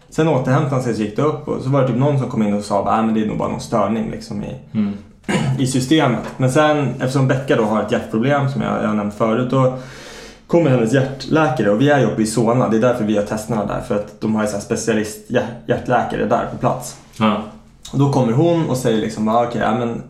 Sen 0.09 0.27
återhämtade 0.27 0.75
han 0.75 0.83
sig 0.83 0.93
så 0.95 1.01
gick 1.01 1.15
det 1.15 1.21
upp 1.21 1.47
och 1.47 1.61
så 1.61 1.69
var 1.69 1.81
det 1.81 1.87
typ 1.87 1.97
någon 1.97 2.19
som 2.19 2.29
kom 2.29 2.43
in 2.43 2.53
och 2.53 2.63
sa 2.63 2.89
att 2.89 3.13
det 3.15 3.21
är 3.21 3.27
nog 3.27 3.37
bara 3.37 3.49
någon 3.49 3.59
störning 3.61 4.11
liksom 4.11 4.43
i, 4.43 4.55
Mm. 4.73 4.93
i 5.59 5.67
systemet. 5.67 6.23
Men 6.37 6.51
sen 6.51 6.87
eftersom 7.01 7.27
Becka 7.27 7.55
då 7.55 7.63
har 7.63 7.81
ett 7.83 7.91
hjärtproblem 7.91 8.49
som 8.49 8.61
jag, 8.61 8.83
jag 8.83 8.87
har 8.87 8.95
nämnt 8.95 9.13
förut 9.13 9.49
då 9.51 9.77
kommer 10.47 10.69
hennes 10.69 10.93
hjärtläkare 10.93 11.69
och 11.71 11.81
vi 11.81 11.89
är 11.89 11.99
ju 11.99 12.05
uppe 12.05 12.21
i 12.21 12.25
Solna. 12.25 12.69
Det 12.69 12.77
är 12.77 12.81
därför 12.81 13.03
vi 13.03 13.17
har 13.17 13.23
testerna 13.23 13.65
där. 13.65 13.81
För 13.81 13.95
att 13.95 14.21
de 14.21 14.35
har 14.35 14.41
ju 14.43 14.47
så 14.47 14.53
här 14.55 14.61
specialist 14.61 15.17
hjärt- 15.31 15.67
hjärtläkare 15.67 16.25
där 16.25 16.45
på 16.51 16.57
plats. 16.57 16.97
Ja. 17.19 17.41
Och 17.93 17.99
då 17.99 18.11
kommer 18.11 18.33
hon 18.33 18.69
och 18.69 18.77
säger 18.77 19.01
liksom 19.01 19.27
ah, 19.27 19.43
okej, 19.43 19.61
ja, 19.61 19.75
men 19.79 20.01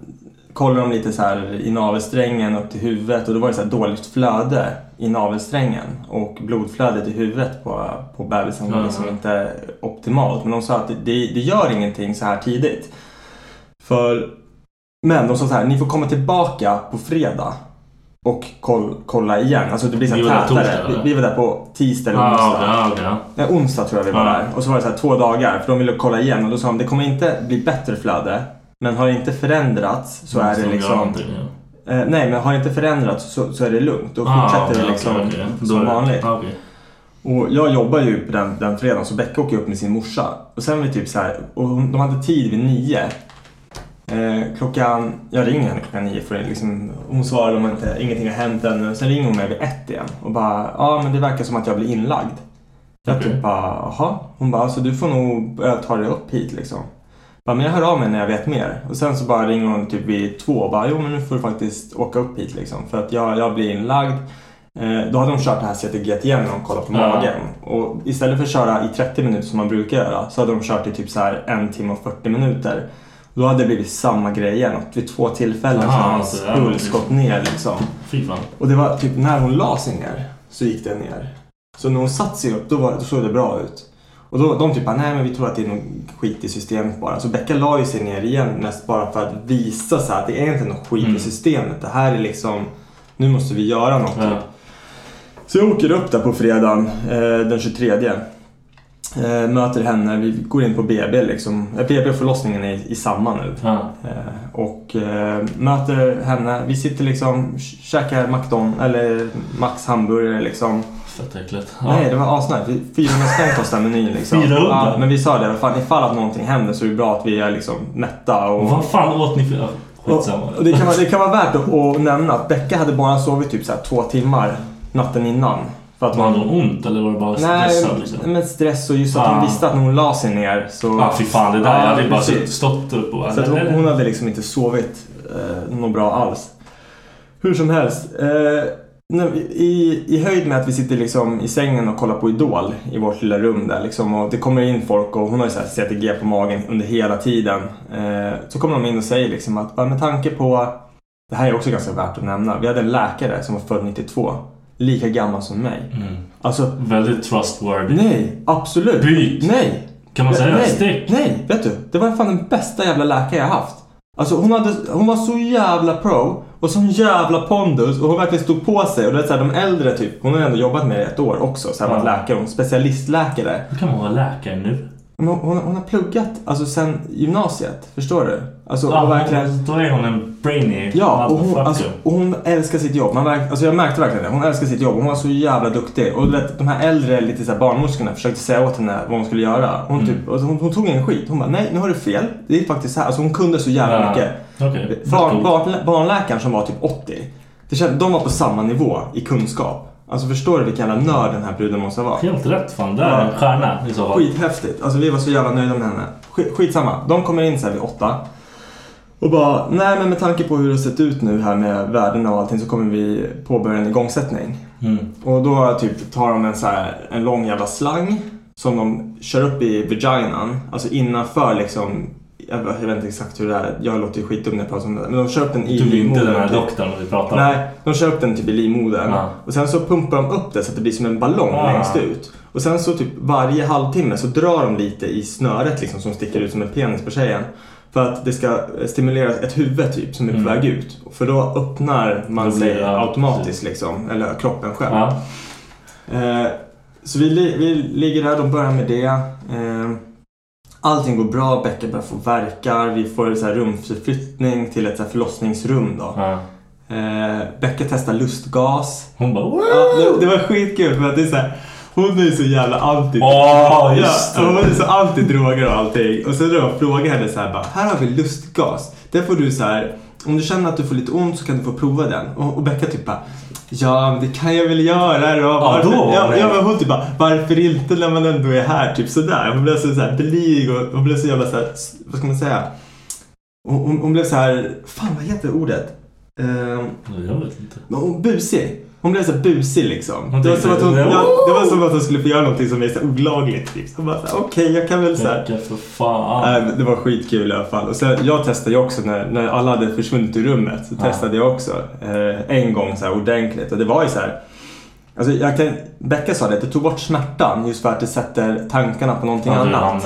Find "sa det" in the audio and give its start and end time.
115.20-115.56, 306.36-306.56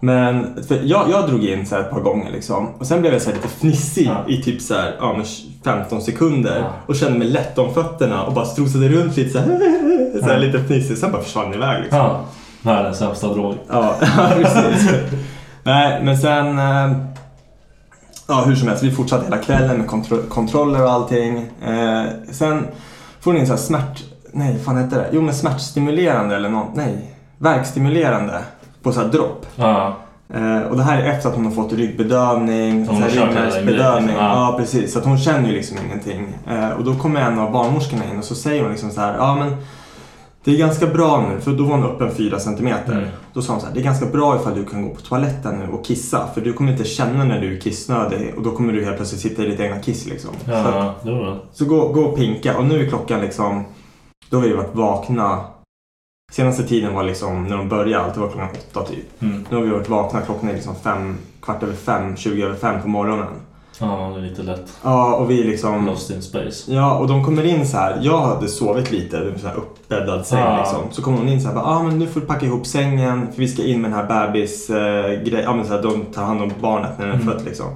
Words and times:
Men 0.00 0.64
för 0.68 0.80
jag, 0.84 1.10
jag 1.10 1.28
drog 1.28 1.44
in 1.44 1.66
så 1.66 1.76
ett 1.76 1.90
par 1.90 2.00
gånger 2.00 2.30
liksom. 2.32 2.68
Och 2.78 2.86
sen 2.86 3.00
blev 3.00 3.12
jag 3.12 3.22
så 3.22 3.28
här 3.28 3.36
lite 3.36 3.48
fnissig 3.48 4.06
Ja. 4.06 4.32
i 4.32 4.42
typ 4.42 4.60
så 4.62 4.74
här, 4.74 4.96
ja, 5.00 5.14
men 5.16 5.24
15 5.64 6.02
sekunder. 6.02 6.58
Ja. 6.58 6.66
Och 6.86 6.96
kände 6.96 7.18
mig 7.18 7.28
lätt 7.28 7.58
om 7.58 7.74
fötterna 7.74 8.22
och 8.22 8.32
bara 8.32 8.44
strosade 8.44 8.88
runt 8.88 9.16
lite 9.16 9.30
så 9.30 9.38
här, 9.38 9.46
så 10.20 10.26
här 10.26 10.38
lite 10.38 10.58
fnissig. 10.58 10.98
Sen 10.98 11.12
bara 11.12 11.22
försvann 11.22 11.54
iväg 11.54 11.80
liksom. 11.82 11.98
Ja. 11.98 12.20
Världens 12.62 12.98
sämsta 12.98 13.28
drog. 13.28 13.54
Ja, 13.70 13.94
precis. 14.36 14.90
Nej, 15.62 16.04
men 16.04 16.18
sen... 16.18 16.58
eh, 16.58 16.92
Ja, 18.30 18.42
hur 18.46 18.54
som 18.54 18.68
helst. 18.68 18.82
Vi 18.82 18.90
fortsatte 18.90 19.24
hela 19.24 19.38
kvällen 19.38 19.76
med 19.78 19.86
kontro- 19.88 20.28
kontroller 20.28 20.82
och 20.82 20.90
allting. 20.90 21.38
Eh, 21.66 22.04
sen 22.30 22.66
får 23.20 23.30
hon 23.32 23.40
in 23.40 23.46
så 23.46 23.52
här 23.52 23.60
smärt... 23.60 24.04
Nej, 24.38 24.52
vad 24.52 24.60
fan 24.62 24.76
hette 24.76 24.96
det? 24.96 25.06
Jo, 25.12 25.20
men 25.22 25.34
smärtstimulerande 25.34 26.36
eller 26.36 26.48
något. 26.48 26.74
Nej, 26.74 27.14
verkstimulerande 27.38 28.38
på 28.82 28.92
så 28.92 29.00
här 29.00 29.08
dropp. 29.08 29.46
Ja. 29.56 29.96
Eh, 30.34 30.60
och 30.62 30.76
det 30.76 30.82
här 30.82 31.02
är 31.02 31.10
efter 31.10 31.28
att 31.28 31.34
hon 31.34 31.44
har 31.44 31.52
fått 31.52 31.72
ryggbedövning, 31.72 32.86
Så 32.86 32.92
så 32.94 32.98
här 33.00 33.08
ryggmärgsbedövning. 33.10 34.06
grejen, 34.06 34.24
ja. 34.24 34.50
Ja. 34.52 34.54
precis. 34.58 34.92
Så 34.92 34.98
att 34.98 35.04
hon 35.04 35.18
känner 35.18 35.48
ju 35.48 35.54
liksom 35.54 35.76
ingenting. 35.86 36.34
Eh, 36.50 36.70
och 36.70 36.84
då 36.84 36.94
kommer 36.94 37.20
en 37.20 37.38
av 37.38 37.52
barnmorskorna 37.52 38.02
in 38.12 38.18
och 38.18 38.24
så 38.24 38.34
säger 38.34 38.62
hon 38.62 38.70
liksom 38.70 38.90
så 38.90 39.00
här, 39.00 39.16
ja 39.16 39.34
men 39.36 39.56
det 40.44 40.50
är 40.54 40.58
ganska 40.58 40.86
bra 40.86 41.24
nu, 41.34 41.40
för 41.40 41.50
då 41.50 41.64
var 41.64 41.76
hon 41.76 41.84
öppen 41.86 42.10
4 42.14 42.38
centimeter. 42.38 42.92
Mm. 42.92 43.04
Då 43.32 43.42
sa 43.42 43.52
hon 43.52 43.60
så 43.60 43.66
här, 43.66 43.74
det 43.74 43.80
är 43.80 43.84
ganska 43.84 44.06
bra 44.06 44.36
ifall 44.40 44.54
du 44.54 44.64
kan 44.64 44.88
gå 44.88 44.94
på 44.94 45.00
toaletten 45.00 45.54
nu 45.58 45.72
och 45.72 45.84
kissa. 45.84 46.26
För 46.34 46.40
du 46.40 46.52
kommer 46.52 46.72
inte 46.72 46.84
känna 46.84 47.24
när 47.24 47.40
du 47.40 47.56
är 47.56 47.60
kissnödig 47.60 48.34
och 48.36 48.42
då 48.42 48.50
kommer 48.50 48.72
du 48.72 48.84
helt 48.84 48.96
plötsligt 48.96 49.20
sitta 49.20 49.42
i 49.42 49.46
ditt 49.50 49.60
egna 49.60 49.78
kiss 49.78 50.06
liksom. 50.06 50.30
Så, 50.44 50.52
att, 50.52 50.74
Ja, 50.74 50.94
var 51.12 51.26
det. 51.26 51.36
så 51.52 51.64
gå, 51.64 51.88
gå 51.88 52.00
och 52.00 52.16
pinka 52.16 52.58
och 52.58 52.64
nu 52.64 52.84
är 52.84 52.88
klockan 52.88 53.20
liksom 53.20 53.64
då 54.30 54.36
har 54.36 54.44
vi 54.44 54.52
varit 54.52 54.74
vakna. 54.74 55.40
Senaste 56.32 56.62
tiden 56.62 56.94
var 56.94 57.02
liksom 57.02 57.44
när 57.44 57.56
de 57.56 57.68
började 57.68 58.04
alltid 58.04 58.22
var 58.22 58.28
klockan 58.28 58.48
åtta 58.52 58.84
typ. 58.84 59.22
Mm. 59.22 59.46
Nu 59.50 59.56
har 59.56 59.62
vi 59.64 59.70
varit 59.70 59.88
vakna 59.88 60.20
klockan 60.20 60.48
är 60.48 60.54
liksom 60.54 60.74
fem, 60.74 61.18
kvart 61.42 61.62
över 61.62 61.74
fem, 61.74 62.16
20 62.16 62.42
över 62.42 62.54
fem 62.56 62.82
på 62.82 62.88
morgonen. 62.88 63.26
Ja, 63.80 64.12
det 64.14 64.20
är 64.20 64.22
lite 64.30 64.42
lätt. 64.42 64.72
Ja, 64.82 65.14
och 65.16 65.30
vi 65.30 65.44
liksom... 65.44 65.86
Lost 65.86 66.10
in 66.10 66.22
space. 66.22 66.72
Ja, 66.72 66.98
och 66.98 67.08
de 67.08 67.24
kommer 67.24 67.44
in 67.44 67.66
så 67.68 67.76
här. 67.76 67.98
Jag 68.02 68.18
hade 68.20 68.48
sovit 68.48 68.90
lite, 68.92 69.16
det 69.24 69.30
var 69.30 69.38
så 69.38 69.46
här 69.46 69.56
uppbäddad 69.56 70.26
säng 70.26 70.38
Ja. 70.38 70.58
liksom. 70.58 70.80
Så 70.90 71.02
kommer 71.02 71.18
hon 71.18 71.28
in 71.28 71.40
så 71.40 71.48
här, 71.48 71.54
ja 71.54 71.62
ah, 71.64 71.82
men 71.82 71.98
nu 71.98 72.06
får 72.06 72.20
du 72.20 72.26
packa 72.26 72.46
ihop 72.46 72.66
sängen 72.66 73.26
för 73.32 73.38
vi 73.40 73.48
ska 73.48 73.64
in 73.64 73.82
med 73.82 73.90
den 73.90 73.98
här 73.98 74.26
bebis 74.26 74.70
eh. 74.70 75.12
Ja 75.42 75.54
men 75.54 75.66
så 75.66 75.72
här, 75.72 75.82
de 75.82 76.04
tar 76.04 76.22
hand 76.24 76.42
om 76.42 76.52
barnet 76.60 76.98
när 76.98 77.06
den 77.06 77.16
är 77.16 77.22
Mm. 77.22 77.34
fött 77.34 77.44
liksom. 77.44 77.66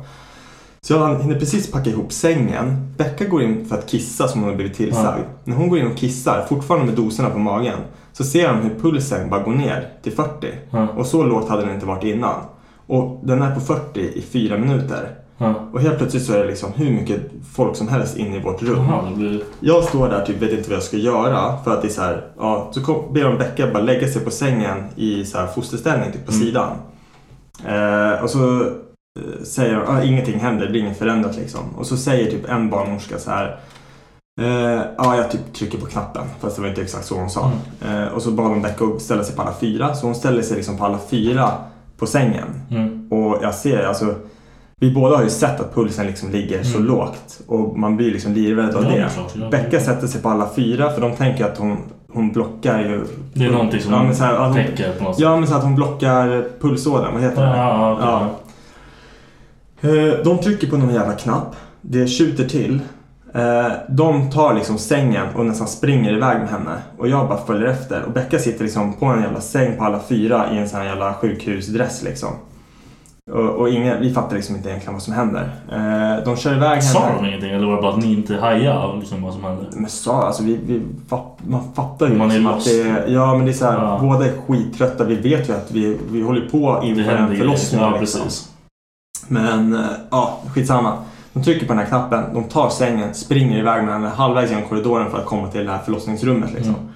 Så 0.87 0.93
jag 0.95 1.23
hinner 1.23 1.39
precis 1.39 1.71
packa 1.73 1.91
ihop 1.91 2.13
sängen. 2.13 2.95
Becka 2.97 3.25
går 3.25 3.43
in 3.43 3.67
för 3.69 3.77
att 3.79 3.87
kissa 3.87 4.29
som 4.29 4.41
hon 4.41 4.51
har 4.51 4.57
blivit 4.57 4.75
tillsagd. 4.77 5.23
När 5.45 5.57
hon 5.57 5.69
går 5.69 5.79
in 5.79 5.87
och 5.87 5.97
kissar, 5.97 6.45
fortfarande 6.49 6.87
med 6.87 6.95
doserna 6.95 7.31
på 7.31 7.39
magen, 7.39 7.79
så 8.13 8.25
ser 8.25 8.49
de 8.49 8.57
hur 8.61 8.75
pulsen 8.81 9.31
bara 9.31 9.43
går 9.43 9.53
ner 9.53 9.89
till 10.03 10.13
40. 10.13 10.47
Ja. 10.71 10.89
Och 10.97 11.07
så 11.07 11.23
lågt 11.25 11.49
hade 11.49 11.63
den 11.65 11.75
inte 11.75 11.87
varit 11.87 12.05
innan. 12.05 12.35
Och 12.87 13.21
den 13.25 13.43
är 13.43 13.55
på 13.55 13.61
40 13.61 14.01
i 14.01 14.23
fyra 14.33 14.59
minuter. 14.59 15.09
Ja. 15.39 15.55
Och 15.73 15.81
helt 15.81 15.99
plötsligt 15.99 16.23
så 16.25 16.33
är 16.33 16.39
det 16.39 16.47
liksom 16.47 16.73
hur 16.73 16.91
mycket 16.91 17.21
folk 17.55 17.77
som 17.77 17.89
helst 17.89 18.17
inne 18.17 18.37
i 18.37 18.41
vårt 18.41 18.63
rum. 18.63 18.87
Blir... 19.17 19.43
Jag 19.61 19.85
står 19.85 20.09
där 20.09 20.25
typ 20.25 20.43
vet 20.43 20.53
inte 20.53 20.69
vad 20.71 20.77
jag 20.77 20.83
ska 20.85 20.97
göra 20.97 21.59
för 21.65 21.71
att 21.75 21.83
det 21.83 21.89
är 21.89 21.93
så 21.93 22.03
här, 22.03 22.25
ja, 22.39 22.71
så 22.73 22.83
kom, 22.85 23.13
ber 23.15 23.25
de 23.25 23.39
Becka 23.39 23.71
bara 23.73 23.83
lägga 23.83 24.09
sig 24.09 24.25
på 24.25 24.31
sängen 24.31 24.85
i 24.97 25.25
så 25.25 25.39
här 25.39 25.47
fosterställning 25.47 26.13
typ 26.13 26.27
på 26.27 26.33
Mm. 26.33 26.45
sidan. 26.47 26.71
Eh, 27.67 28.23
och 28.25 28.31
så 28.31 28.65
säger 29.45 29.75
de, 29.75 29.83
ah, 29.89 30.03
ingenting 30.03 30.41
händer, 30.41 30.65
det 30.65 30.71
blir 30.71 30.81
inget 30.81 30.99
förändrat 30.99 31.37
liksom. 31.37 31.61
Och 31.79 31.87
så 31.87 31.97
säger 31.97 32.31
typ 32.31 32.49
en 32.51 32.71
barnmorska 32.71 33.19
så 33.19 33.31
här, 33.31 33.57
eh, 34.41 34.83
ja 34.99 35.17
jag 35.17 35.31
typ 35.31 35.53
trycker 35.55 35.79
på 35.79 35.87
knappen, 35.87 36.23
fast 36.41 36.57
det 36.57 36.63
var 36.63 36.69
inte 36.69 36.83
exakt 36.83 37.05
så 37.07 37.15
hon 37.19 37.31
sa. 37.31 37.51
Eh, 37.85 38.07
och 38.15 38.23
så 38.23 38.31
bad 38.31 38.51
de 38.51 38.63
Becka 38.63 38.85
att 38.85 39.03
ställa 39.03 39.25
sig 39.25 39.37
på 39.37 39.43
alla 39.43 39.55
fyra, 39.61 39.95
så 39.95 40.07
hon 40.07 40.15
ställer 40.15 40.43
sig 40.43 40.57
liksom 40.57 40.77
på 40.79 40.85
alla 40.85 40.99
fyra 41.11 41.49
på 41.99 42.07
sängen. 42.07 42.45
Mm. 42.71 43.09
Och 43.13 43.39
jag 43.43 43.55
ser, 43.55 43.85
alltså 43.87 44.15
vi 44.81 44.91
båda 44.95 45.17
har 45.17 45.23
ju 45.25 45.31
sett 45.31 45.61
att 45.61 45.75
pulsen 45.75 46.07
liksom 46.07 46.31
ligger 46.31 46.63
så 46.63 46.77
Mm. 46.79 46.89
lågt 46.89 47.41
och 47.47 47.79
man 47.79 47.97
blir 47.97 48.11
liksom 48.13 48.33
livrädd 48.33 48.75
av 48.75 48.85
Ja, 48.85 48.89
det. 48.91 49.09
klart, 49.15 49.33
ja. 49.41 49.49
Becka 49.51 49.81
sätter 49.81 50.07
sig 50.07 50.23
på 50.23 50.29
alla 50.29 50.49
fyra 50.57 50.91
för 50.91 51.01
de 51.01 51.13
tänker 51.17 51.45
att 51.45 51.59
hon, 51.59 51.77
hon 52.13 52.33
blockar 52.33 52.79
ju... 52.81 53.05
Det 53.35 53.45
är 53.45 53.51
någonting 53.51 53.81
som 53.81 53.93
ja, 53.93 54.03
men 54.03 54.15
så 54.17 54.25
här, 54.25 54.35
att 54.35 54.55
hon, 54.57 54.65
på 54.99 55.05
något 55.05 55.15
sätt. 55.17 55.23
Ja, 55.23 55.37
men 55.37 55.49
så 55.49 55.55
att 55.55 55.63
hon 55.63 55.75
blockar 55.75 56.45
pulsådern, 56.61 57.13
vad 57.15 57.23
heter 57.23 57.43
Ja, 57.43 57.49
det? 58.01 58.07
ja. 58.07 58.21
Eh, 58.21 58.27
De 60.25 60.39
trycker 60.43 60.67
på 60.67 60.77
någon 60.77 60.95
jävla 60.95 61.13
knapp. 61.15 61.57
Det 61.81 62.07
tjuter 62.07 62.45
till. 62.49 62.81
Eh, 63.35 63.73
De 63.89 64.31
tar 64.31 64.55
liksom 64.55 64.79
sängen 64.79 65.27
och 65.37 65.47
nästan 65.47 65.67
springer 65.69 66.13
iväg 66.17 66.39
med 66.39 66.49
henne. 66.49 66.79
Och 66.99 67.09
jag 67.09 67.29
bara 67.29 67.39
följer 67.47 67.69
efter. 67.69 68.03
Och 68.03 68.13
Becka 68.13 68.39
sitter 68.39 68.65
liksom 68.65 68.93
på 68.93 69.07
en 69.07 69.23
jävla 69.23 69.41
säng 69.41 69.77
på 69.79 69.85
alla 69.85 70.01
fyra 70.09 70.45
i 70.53 70.59
en 70.59 70.69
sån 70.69 70.79
här 70.81 70.87
jävla 70.87 71.15
sjukhusdress 71.15 72.03
liksom. 72.03 72.29
Och, 73.33 73.41
och 73.49 73.69
ingen, 73.69 74.01
vi 74.01 74.15
fattar 74.15 74.37
liksom 74.37 74.57
inte 74.57 74.69
egentligen 74.69 74.93
vad 74.95 75.03
som 75.03 75.15
händer. 75.15 75.51
Eh, 75.73 76.25
De 76.25 76.37
kör 76.37 76.53
iväg 76.57 76.69
henne. 76.69 76.83
Sa 76.83 77.09
de 77.21 77.27
ingenting 77.29 77.51
eller 77.51 77.67
var 77.67 77.77
det 77.77 77.83
bara 77.83 77.93
att 77.93 78.03
ni 78.03 78.13
inte 78.13 78.37
hajade 78.37 78.99
liksom, 78.99 79.23
vad 79.23 79.35
som 79.35 79.45
hände? 79.45 79.65
Men 79.73 79.91
sa, 79.91 80.23
alltså 80.27 80.43
vi, 80.43 80.59
vi 80.67 80.83
fatt, 81.09 81.39
man 81.47 81.61
fattar 81.75 82.09
ju 82.09 82.15
Man 82.17 82.31
är 82.31 82.35
liksom 82.35 82.47
att 82.51 82.55
lost. 82.57 82.67
det 82.69 82.83
är, 82.83 83.05
Ja 83.09 83.35
men 83.37 83.45
det 83.47 83.51
är 83.51 83.55
så 83.55 83.65
här, 83.65 83.73
Ja. 83.79 83.99
båda 84.03 84.25
är 84.27 84.33
skittrötta. 84.49 85.05
Vi 85.05 85.15
vet 85.15 85.49
ju 85.49 85.53
att 85.53 85.71
vi, 85.71 85.97
vi 86.11 86.23
håller 86.23 86.49
på 86.49 86.79
Det 86.83 86.89
inför 86.89 87.13
en 87.13 87.37
förlossning. 87.37 87.81
Ja, 87.81 87.97
liksom. 88.01 88.21
Men 89.29 89.75
eh, 89.75 89.91
ja, 90.11 90.41
skitsamma. 90.55 90.99
De 91.33 91.43
trycker 91.43 91.67
på 91.67 91.73
den 91.73 91.79
här 91.79 91.89
knappen, 91.89 92.35
de 92.35 92.45
tar 92.45 92.71
sängen, 92.71 93.15
springer 93.15 93.59
iväg 93.59 93.85
med 93.85 93.95
henne 93.95 94.09
halvvägs 94.09 94.51
genom 94.51 94.69
korridoren 94.69 95.11
för 95.11 95.19
att 95.19 95.27
komma 95.27 95.49
till 95.49 95.65
det 95.65 95.73
här 95.73 95.79
förlossningsrummet. 95.79 96.53
Liksom. 96.53 96.75
Mm. 96.75 96.89